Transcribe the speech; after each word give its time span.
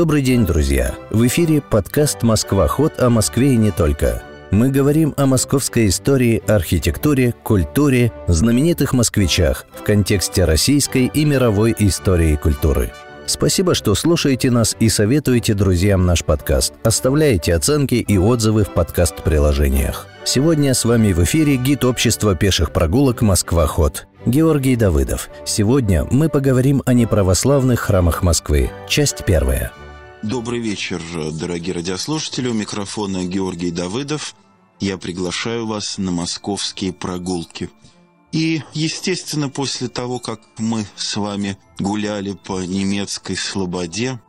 Добрый 0.00 0.22
день, 0.22 0.46
друзья! 0.46 0.94
В 1.10 1.26
эфире 1.26 1.60
подкаст 1.60 2.22
«Москва. 2.22 2.66
Ход» 2.68 2.98
о 3.00 3.10
Москве 3.10 3.52
и 3.52 3.56
не 3.58 3.70
только. 3.70 4.22
Мы 4.50 4.70
говорим 4.70 5.12
о 5.18 5.26
московской 5.26 5.88
истории, 5.88 6.42
архитектуре, 6.48 7.34
культуре, 7.42 8.10
знаменитых 8.26 8.94
москвичах 8.94 9.66
в 9.78 9.82
контексте 9.82 10.46
российской 10.46 11.04
и 11.04 11.26
мировой 11.26 11.76
истории 11.78 12.32
и 12.32 12.36
культуры. 12.38 12.92
Спасибо, 13.26 13.74
что 13.74 13.94
слушаете 13.94 14.50
нас 14.50 14.74
и 14.80 14.88
советуете 14.88 15.52
друзьям 15.52 16.06
наш 16.06 16.24
подкаст. 16.24 16.72
Оставляете 16.82 17.54
оценки 17.54 17.96
и 17.96 18.16
отзывы 18.16 18.64
в 18.64 18.70
подкаст-приложениях. 18.70 20.06
Сегодня 20.24 20.72
с 20.72 20.86
вами 20.86 21.12
в 21.12 21.22
эфире 21.24 21.56
гид 21.56 21.84
общества 21.84 22.34
пеших 22.34 22.72
прогулок 22.72 23.20
«Москва-ход». 23.20 24.06
Георгий 24.24 24.76
Давыдов. 24.76 25.28
Сегодня 25.44 26.06
мы 26.10 26.30
поговорим 26.30 26.82
о 26.86 26.94
неправославных 26.94 27.80
храмах 27.80 28.22
Москвы. 28.22 28.70
Часть 28.88 29.26
первая. 29.26 29.72
Добрый 30.22 30.60
вечер, 30.60 31.02
дорогие 31.32 31.74
радиослушатели. 31.74 32.48
У 32.48 32.54
микрофона 32.54 33.24
Георгий 33.24 33.70
Давыдов. 33.70 34.34
Я 34.78 34.98
приглашаю 34.98 35.66
вас 35.66 35.98
на 35.98 36.10
московские 36.10 36.92
прогулки. 36.92 37.70
И, 38.32 38.62
естественно, 38.74 39.48
после 39.48 39.88
того, 39.88 40.18
как 40.18 40.40
мы 40.58 40.86
с 40.96 41.16
вами 41.16 41.58
гуляли 41.78 42.32
по 42.32 42.60
немецкой 42.64 43.36
слободе, 43.36 44.20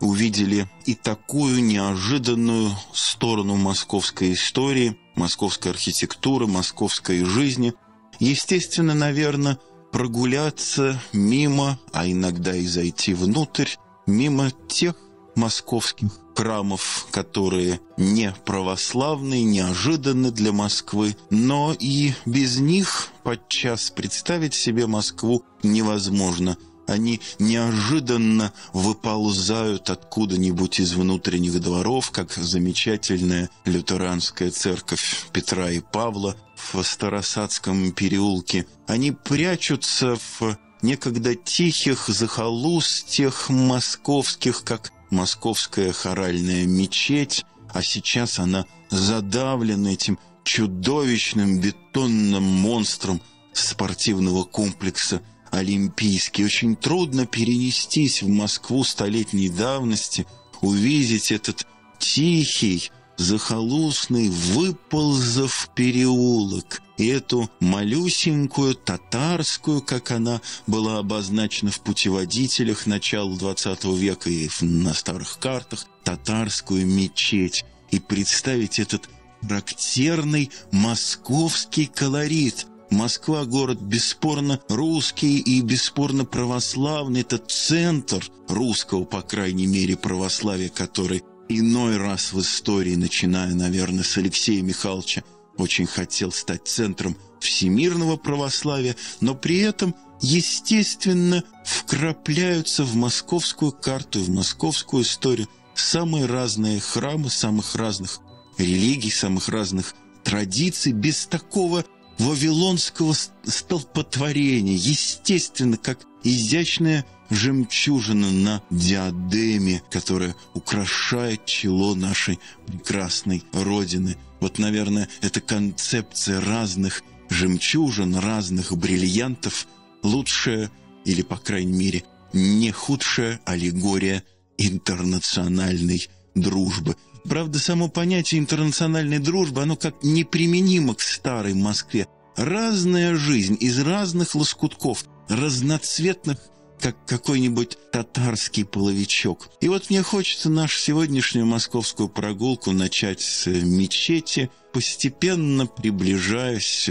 увидели 0.00 0.68
и 0.86 0.94
такую 0.94 1.64
неожиданную 1.64 2.70
сторону 2.92 3.56
московской 3.56 4.34
истории, 4.34 4.98
московской 5.16 5.72
архитектуры, 5.72 6.46
московской 6.46 7.24
жизни– 7.24 7.74
Естественно, 8.18 8.94
наверное, 8.94 9.58
прогуляться 9.92 11.00
мимо, 11.12 11.78
а 11.92 12.06
иногда 12.06 12.54
и 12.54 12.66
зайти 12.66 13.14
внутрь, 13.14 13.68
мимо 14.06 14.50
тех 14.68 14.96
московских 15.38 16.10
храмов, 16.36 17.06
которые 17.10 17.80
не 17.96 18.34
православные, 18.44 19.44
неожиданны 19.44 20.30
для 20.30 20.52
Москвы, 20.52 21.16
но 21.30 21.74
и 21.78 22.12
без 22.26 22.58
них 22.58 23.08
подчас 23.22 23.90
представить 23.90 24.54
себе 24.54 24.86
Москву 24.86 25.42
невозможно– 25.62 26.58
они 26.88 27.20
неожиданно 27.38 28.52
выползают 28.72 29.90
откуда-нибудь 29.90 30.80
из 30.80 30.94
внутренних 30.94 31.60
дворов, 31.60 32.10
как 32.10 32.32
замечательная 32.32 33.50
лютеранская 33.66 34.50
церковь 34.50 35.26
Петра 35.32 35.70
и 35.70 35.80
Павла 35.80 36.34
в 36.56 36.82
Старосадском 36.82 37.92
переулке. 37.92 38.66
Они 38.86 39.12
прячутся 39.12 40.16
в 40.16 40.56
некогда 40.80 41.34
тихих 41.34 42.08
захолустьях 42.08 43.50
московских, 43.50 44.64
как 44.64 44.90
московская 45.10 45.92
хоральная 45.92 46.66
мечеть, 46.66 47.44
а 47.72 47.82
сейчас 47.82 48.38
она 48.38 48.66
задавлена 48.90 49.88
этим 49.88 50.18
чудовищным 50.44 51.60
бетонным 51.60 52.42
монстром 52.42 53.20
спортивного 53.52 54.44
комплекса 54.44 55.20
олимпийский. 55.50 56.44
Очень 56.44 56.76
трудно 56.76 57.26
перенестись 57.26 58.22
в 58.22 58.28
Москву 58.28 58.84
столетней 58.84 59.48
давности, 59.48 60.26
увидеть 60.60 61.32
этот 61.32 61.66
тихий, 61.98 62.90
захолустный, 63.16 64.30
выползав 64.30 65.70
переулок, 65.74 66.82
и 66.98 67.06
эту 67.06 67.48
малюсенькую 67.60 68.74
татарскую, 68.74 69.80
как 69.80 70.10
она 70.10 70.40
была 70.66 70.98
обозначена 70.98 71.70
в 71.70 71.80
путеводителях 71.80 72.86
начала 72.86 73.30
XX 73.30 73.96
века 73.96 74.28
и 74.28 74.48
на 74.60 74.92
старых 74.92 75.38
картах, 75.38 75.86
татарскую 76.04 76.86
мечеть, 76.86 77.64
и 77.90 77.98
представить 78.00 78.78
этот 78.78 79.08
характерный 79.40 80.50
московский 80.72 81.86
колорит– 81.86 82.66
Москва– 82.90 83.44
город 83.44 83.80
бесспорно 83.82 84.60
русский 84.70 85.38
и 85.38 85.60
бесспорно 85.60 86.24
православный. 86.24 87.20
Это 87.20 87.36
центр 87.36 88.24
русского, 88.48 89.04
по 89.04 89.20
крайней 89.20 89.66
мере, 89.66 89.94
православия, 89.96 90.70
который 90.70 91.22
иной 91.50 91.98
раз 91.98 92.32
в 92.32 92.40
истории, 92.40 92.94
начиная, 92.94 93.54
наверное, 93.54 94.04
с 94.04 94.16
Алексея 94.16 94.62
Михайловича, 94.62 95.22
очень 95.58 95.86
хотел 95.86 96.32
стать 96.32 96.66
центром 96.66 97.16
всемирного 97.40 98.16
православия, 98.16 98.96
но 99.20 99.34
при 99.34 99.58
этом, 99.58 99.94
естественно, 100.20 101.44
вкрапляются 101.64 102.84
в 102.84 102.94
московскую 102.96 103.72
карту, 103.72 104.20
в 104.20 104.30
московскую 104.30 105.02
историю 105.02 105.48
самые 105.74 106.26
разные 106.26 106.80
храмы 106.80 107.30
самых 107.30 107.74
разных 107.76 108.20
религий, 108.56 109.10
самых 109.10 109.48
разных 109.48 109.94
традиций, 110.24 110.92
без 110.92 111.26
такого 111.26 111.84
вавилонского 112.18 113.14
столпотворения, 113.44 114.74
естественно, 114.74 115.76
как 115.76 116.00
изящная 116.24 117.04
жемчужина 117.30 118.30
на 118.30 118.62
диадеме, 118.70 119.82
которая 119.90 120.34
украшает 120.54 121.44
чело 121.44 121.94
нашей 121.94 122.40
прекрасной 122.66 123.44
Родины. 123.52 124.16
Вот, 124.40 124.58
наверное, 124.58 125.08
эта 125.20 125.40
концепция 125.40 126.40
разных 126.40 127.02
жемчужин, 127.30 128.16
разных 128.16 128.76
бриллиантов 128.76 129.66
лучшая, 130.02 130.70
или, 131.04 131.22
по 131.22 131.36
крайней 131.36 131.72
мере, 131.72 132.04
не 132.32 132.70
худшая 132.70 133.40
аллегория 133.44 134.22
интернациональной 134.56 136.08
дружбы– 136.34 136.96
Правда, 137.28 137.58
само 137.58 137.88
понятие 137.88 138.40
интернациональной 138.40 139.18
дружбы, 139.18 139.62
оно 139.62 139.76
как 139.76 140.02
неприменимо 140.02 140.94
к 140.94 141.02
старой 141.02 141.52
Москве. 141.52 142.06
Разная 142.36 143.16
жизнь 143.16 143.56
из 143.60 143.78
разных 143.80 144.34
лоскутков, 144.34 145.04
разноцветных, 145.28 146.38
как 146.80 146.96
какой-нибудь 147.06 147.78
татарский 147.92 148.64
половичок. 148.64 149.48
И 149.60 149.68
вот 149.68 149.90
мне 149.90 150.02
хочется 150.02 150.50
нашу 150.50 150.78
сегодняшнюю 150.78 151.46
московскую 151.46 152.08
прогулку 152.08 152.72
начать 152.72 153.20
с 153.20 153.46
мечети, 153.46 154.50
постепенно 154.72 155.66
приближаясь 155.66 156.88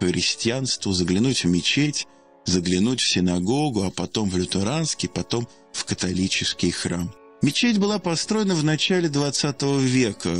к 0.00 0.04
христианству, 0.04 0.92
заглянуть 0.92 1.44
в 1.44 1.48
мечеть, 1.48 2.06
заглянуть 2.44 3.00
в 3.00 3.08
синагогу, 3.08 3.82
а 3.82 3.90
потом 3.90 4.30
в 4.30 4.36
лютеранский, 4.36 5.08
потом 5.08 5.48
в 5.72 5.84
католический 5.84 6.70
храм. 6.70 7.12
Мечеть 7.42 7.78
была 7.78 7.98
построена 7.98 8.54
в 8.54 8.64
начале 8.64 9.08
XX 9.08 9.80
века. 9.80 10.34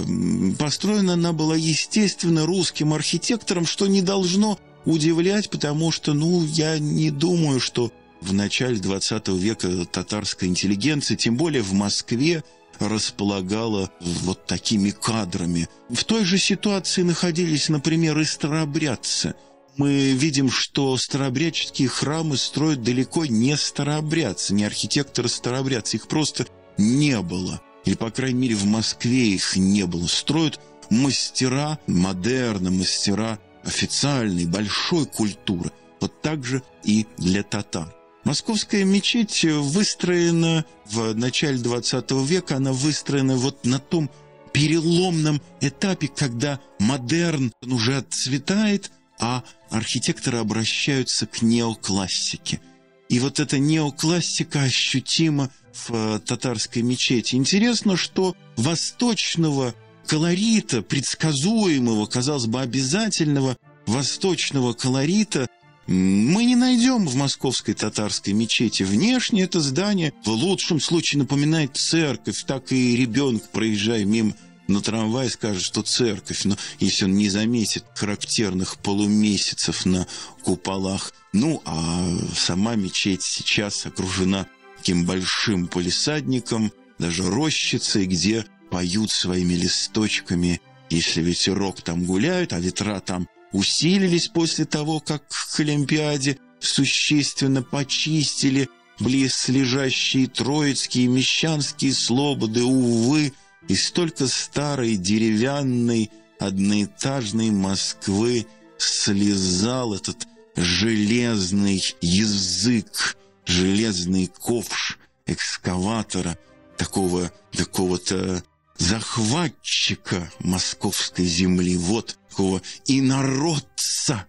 Построена 0.58 1.12
она 1.12 1.32
была, 1.32 1.54
естественно, 1.54 2.46
русским 2.46 2.94
архитектором, 2.94 3.66
что 3.66 3.86
не 3.86 4.00
должно 4.00 4.58
удивлять, 4.86 5.50
потому 5.50 5.90
что, 5.90 6.14
ну, 6.14 6.44
я 6.44 6.78
не 6.78 7.10
думаю, 7.10 7.60
что 7.60 7.92
в 8.20 8.32
начале 8.32 8.76
XX 8.76 9.36
века 9.38 9.84
татарская 9.86 10.48
интеллигенция, 10.48 11.16
тем 11.16 11.36
более 11.36 11.62
в 11.62 11.72
Москве, 11.72 12.42
располагала 12.78 13.90
вот 14.00 14.46
такими 14.46 14.90
кадрами. 14.90 15.68
В 15.88 16.04
той 16.04 16.24
же 16.24 16.38
ситуации 16.38 17.02
находились, 17.02 17.68
например, 17.68 18.18
и 18.18 18.24
старообрядцы. 18.24 19.34
Мы 19.76 20.12
видим, 20.12 20.50
что 20.50 20.96
старообрядческие 20.96 21.88
храмы 21.88 22.36
строят 22.36 22.82
далеко 22.82 23.26
не 23.26 23.56
старообрядцы, 23.56 24.54
не 24.54 24.64
архитекторы-старообрядцы. 24.64 25.96
Их 25.96 26.08
просто 26.08 26.46
не 26.78 27.20
было. 27.20 27.60
Или, 27.84 27.94
по 27.94 28.10
крайней 28.10 28.40
мере, 28.40 28.54
в 28.54 28.64
Москве 28.64 29.28
их 29.28 29.56
не 29.56 29.86
было. 29.86 30.06
Строят 30.06 30.60
мастера 30.90 31.78
модерна, 31.86 32.70
мастера 32.70 33.38
официальной, 33.64 34.46
большой 34.46 35.06
культуры. 35.06 35.70
Вот 36.00 36.20
так 36.22 36.44
же 36.44 36.62
и 36.84 37.06
для 37.18 37.42
татар. 37.42 37.95
Московская 38.26 38.82
мечеть 38.82 39.44
выстроена 39.44 40.64
в 40.84 41.14
начале 41.14 41.58
20 41.58 42.10
века, 42.28 42.56
она 42.56 42.72
выстроена 42.72 43.36
вот 43.36 43.64
на 43.64 43.78
том 43.78 44.10
переломном 44.52 45.40
этапе, 45.60 46.08
когда 46.08 46.58
модерн 46.80 47.52
уже 47.62 47.98
отцветает, 47.98 48.90
а 49.20 49.44
архитекторы 49.70 50.38
обращаются 50.38 51.28
к 51.28 51.40
неоклассике. 51.40 52.60
И 53.08 53.20
вот 53.20 53.38
эта 53.38 53.60
неоклассика 53.60 54.62
ощутима 54.62 55.52
в 55.86 56.18
татарской 56.18 56.82
мечети. 56.82 57.36
Интересно, 57.36 57.96
что 57.96 58.34
восточного 58.56 59.72
колорита, 60.04 60.82
предсказуемого, 60.82 62.06
казалось 62.06 62.46
бы, 62.46 62.60
обязательного 62.60 63.56
восточного 63.86 64.72
колорита 64.72 65.46
мы 65.86 66.44
не 66.44 66.56
найдем 66.56 67.06
в 67.06 67.14
московской 67.14 67.74
татарской 67.74 68.32
мечети. 68.32 68.82
Внешне 68.82 69.42
это 69.42 69.60
здание 69.60 70.12
в 70.24 70.30
лучшем 70.30 70.80
случае 70.80 71.20
напоминает 71.20 71.76
церковь, 71.76 72.44
так 72.44 72.72
и 72.72 72.96
ребенок, 72.96 73.48
проезжая 73.50 74.04
мимо 74.04 74.34
на 74.68 74.80
трамвае, 74.80 75.30
скажет, 75.30 75.62
что 75.62 75.82
церковь, 75.82 76.44
но 76.44 76.56
если 76.80 77.04
он 77.04 77.14
не 77.14 77.28
заметит 77.28 77.84
характерных 77.94 78.78
полумесяцев 78.78 79.86
на 79.86 80.06
куполах. 80.42 81.12
Ну, 81.32 81.62
а 81.64 82.18
сама 82.34 82.74
мечеть 82.74 83.22
сейчас 83.22 83.86
окружена 83.86 84.46
таким 84.78 85.04
большим 85.04 85.68
полисадником, 85.68 86.72
даже 86.98 87.28
рощицы, 87.28 88.06
где 88.06 88.44
поют 88.70 89.10
своими 89.10 89.54
листочками, 89.54 90.60
если 90.90 91.22
ветерок 91.22 91.82
там 91.82 92.04
гуляют, 92.04 92.52
а 92.52 92.58
ветра 92.58 93.00
там 93.00 93.28
усилились 93.56 94.28
после 94.28 94.64
того, 94.66 95.00
как 95.00 95.22
к 95.28 95.60
Олимпиаде 95.60 96.38
существенно 96.60 97.62
почистили 97.62 98.68
близлежащие 98.98 100.26
троицкие 100.26 101.04
и 101.04 101.08
мещанские 101.08 101.92
слободы, 101.92 102.62
увы, 102.62 103.32
и 103.68 103.74
столько 103.74 104.26
старой 104.26 104.96
деревянной 104.96 106.10
одноэтажной 106.38 107.50
Москвы 107.50 108.46
слезал 108.78 109.94
этот 109.94 110.28
железный 110.54 111.82
язык, 112.00 113.16
железный 113.44 114.26
ковш 114.26 114.98
экскаватора, 115.26 116.38
такого, 116.76 117.32
такого-то 117.52 118.42
захватчика 118.78 120.30
московской 120.40 121.24
земли, 121.24 121.76
вот 121.76 122.18
такого 122.36 122.60
инородца, 122.86 124.26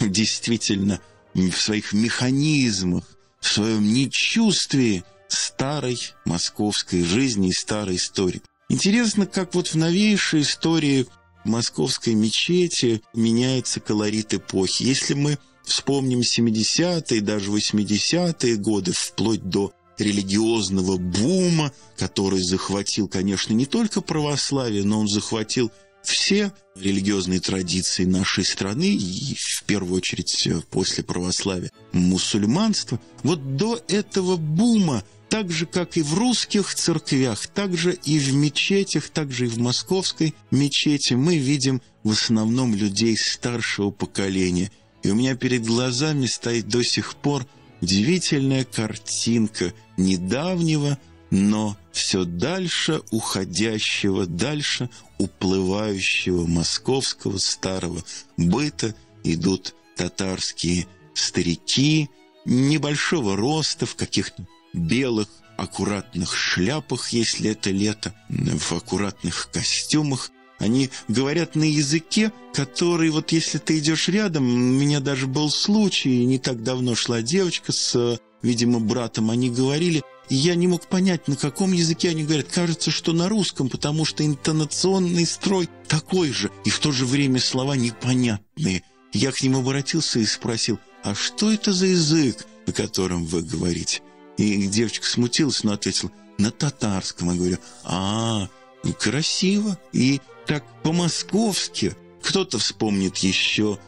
действительно, 0.00 1.00
в 1.34 1.52
своих 1.52 1.92
механизмах, 1.92 3.04
в 3.40 3.46
своем 3.46 3.92
нечувствии 3.92 5.04
старой 5.28 5.98
московской 6.24 7.04
жизни 7.04 7.50
и 7.50 7.52
старой 7.52 7.96
истории. 7.96 8.42
Интересно, 8.68 9.26
как 9.26 9.54
вот 9.54 9.68
в 9.68 9.76
новейшей 9.76 10.42
истории 10.42 11.06
московской 11.44 12.14
мечети 12.14 13.02
меняется 13.14 13.78
колорит 13.78 14.34
эпохи. 14.34 14.82
Если 14.82 15.14
мы 15.14 15.38
вспомним 15.64 16.20
70-е, 16.20 17.20
даже 17.20 17.52
80-е 17.52 18.56
годы, 18.56 18.92
вплоть 18.92 19.48
до 19.48 19.72
религиозного 19.98 20.96
бума, 20.96 21.72
который 21.96 22.42
захватил, 22.42 23.06
конечно, 23.06 23.52
не 23.52 23.66
только 23.66 24.00
православие, 24.00 24.82
но 24.82 24.98
он 24.98 25.08
захватил 25.08 25.70
все 26.06 26.52
религиозные 26.76 27.40
традиции 27.40 28.04
нашей 28.04 28.44
страны, 28.44 28.94
и 28.94 29.34
в 29.34 29.64
первую 29.64 29.96
очередь 29.96 30.48
после 30.70 31.04
православия 31.04 31.70
мусульманство, 31.92 33.00
вот 33.22 33.56
до 33.56 33.80
этого 33.88 34.36
бума, 34.36 35.04
так 35.28 35.50
же, 35.50 35.66
как 35.66 35.96
и 35.96 36.02
в 36.02 36.14
русских 36.14 36.74
церквях, 36.74 37.46
так 37.48 37.76
же 37.76 37.98
и 38.04 38.18
в 38.18 38.32
мечетях, 38.34 39.08
так 39.08 39.32
же 39.32 39.46
и 39.46 39.48
в 39.48 39.58
московской 39.58 40.34
мечети, 40.50 41.14
мы 41.14 41.38
видим 41.38 41.82
в 42.04 42.12
основном 42.12 42.74
людей 42.74 43.16
старшего 43.16 43.90
поколения. 43.90 44.70
И 45.02 45.10
у 45.10 45.14
меня 45.14 45.34
перед 45.34 45.64
глазами 45.64 46.26
стоит 46.26 46.68
до 46.68 46.84
сих 46.84 47.16
пор 47.16 47.46
удивительная 47.80 48.64
картинка 48.64 49.72
недавнего, 49.96 50.98
но 51.30 51.76
все 51.92 52.24
дальше 52.24 53.02
уходящего, 53.10 54.26
дальше 54.26 54.88
уплывающего 55.18 56.46
московского 56.46 57.38
старого 57.38 58.02
быта 58.36 58.94
идут 59.22 59.74
татарские 59.96 60.86
старики 61.14 62.10
небольшого 62.44 63.36
роста 63.36 63.86
в 63.86 63.96
каких-то 63.96 64.46
белых 64.72 65.28
аккуратных 65.56 66.34
шляпах, 66.34 67.10
если 67.10 67.50
это 67.50 67.70
лето, 67.70 68.14
в 68.28 68.72
аккуратных 68.72 69.50
костюмах. 69.52 70.30
Они 70.58 70.90
говорят 71.08 71.56
на 71.56 71.64
языке, 71.64 72.32
который, 72.52 73.10
вот 73.10 73.32
если 73.32 73.58
ты 73.58 73.78
идешь 73.78 74.08
рядом, 74.08 74.44
у 74.44 74.56
меня 74.56 75.00
даже 75.00 75.26
был 75.26 75.50
случай, 75.50 76.24
не 76.24 76.38
так 76.38 76.62
давно 76.62 76.94
шла 76.94 77.22
девочка 77.22 77.72
с, 77.72 78.18
видимо, 78.42 78.80
братом, 78.80 79.30
они 79.30 79.50
говорили, 79.50 80.02
и 80.28 80.34
я 80.34 80.54
не 80.54 80.66
мог 80.66 80.86
понять, 80.86 81.28
на 81.28 81.36
каком 81.36 81.72
языке 81.72 82.10
они 82.10 82.24
говорят. 82.24 82.48
Кажется, 82.48 82.90
что 82.90 83.12
на 83.12 83.28
русском, 83.28 83.68
потому 83.68 84.04
что 84.04 84.24
интонационный 84.24 85.26
строй 85.26 85.68
такой 85.88 86.32
же, 86.32 86.50
и 86.64 86.70
в 86.70 86.78
то 86.78 86.92
же 86.92 87.04
время 87.06 87.40
слова 87.40 87.76
непонятные. 87.76 88.82
Я 89.12 89.32
к 89.32 89.42
ним 89.42 89.56
обратился 89.56 90.18
и 90.18 90.26
спросил, 90.26 90.78
а 91.02 91.14
что 91.14 91.52
это 91.52 91.72
за 91.72 91.86
язык, 91.86 92.46
на 92.66 92.72
котором 92.72 93.24
вы 93.26 93.42
говорите? 93.42 94.00
И 94.36 94.66
девочка 94.66 95.06
смутилась, 95.06 95.62
но 95.62 95.72
ответила, 95.72 96.10
на 96.38 96.50
татарском. 96.50 97.30
Я 97.30 97.36
говорю, 97.36 97.58
а, 97.84 98.48
красиво. 98.98 99.78
И 99.92 100.20
так 100.46 100.64
по-московски. 100.82 101.94
Кто-то 102.22 102.58
вспомнит 102.58 103.18
еще 103.18 103.78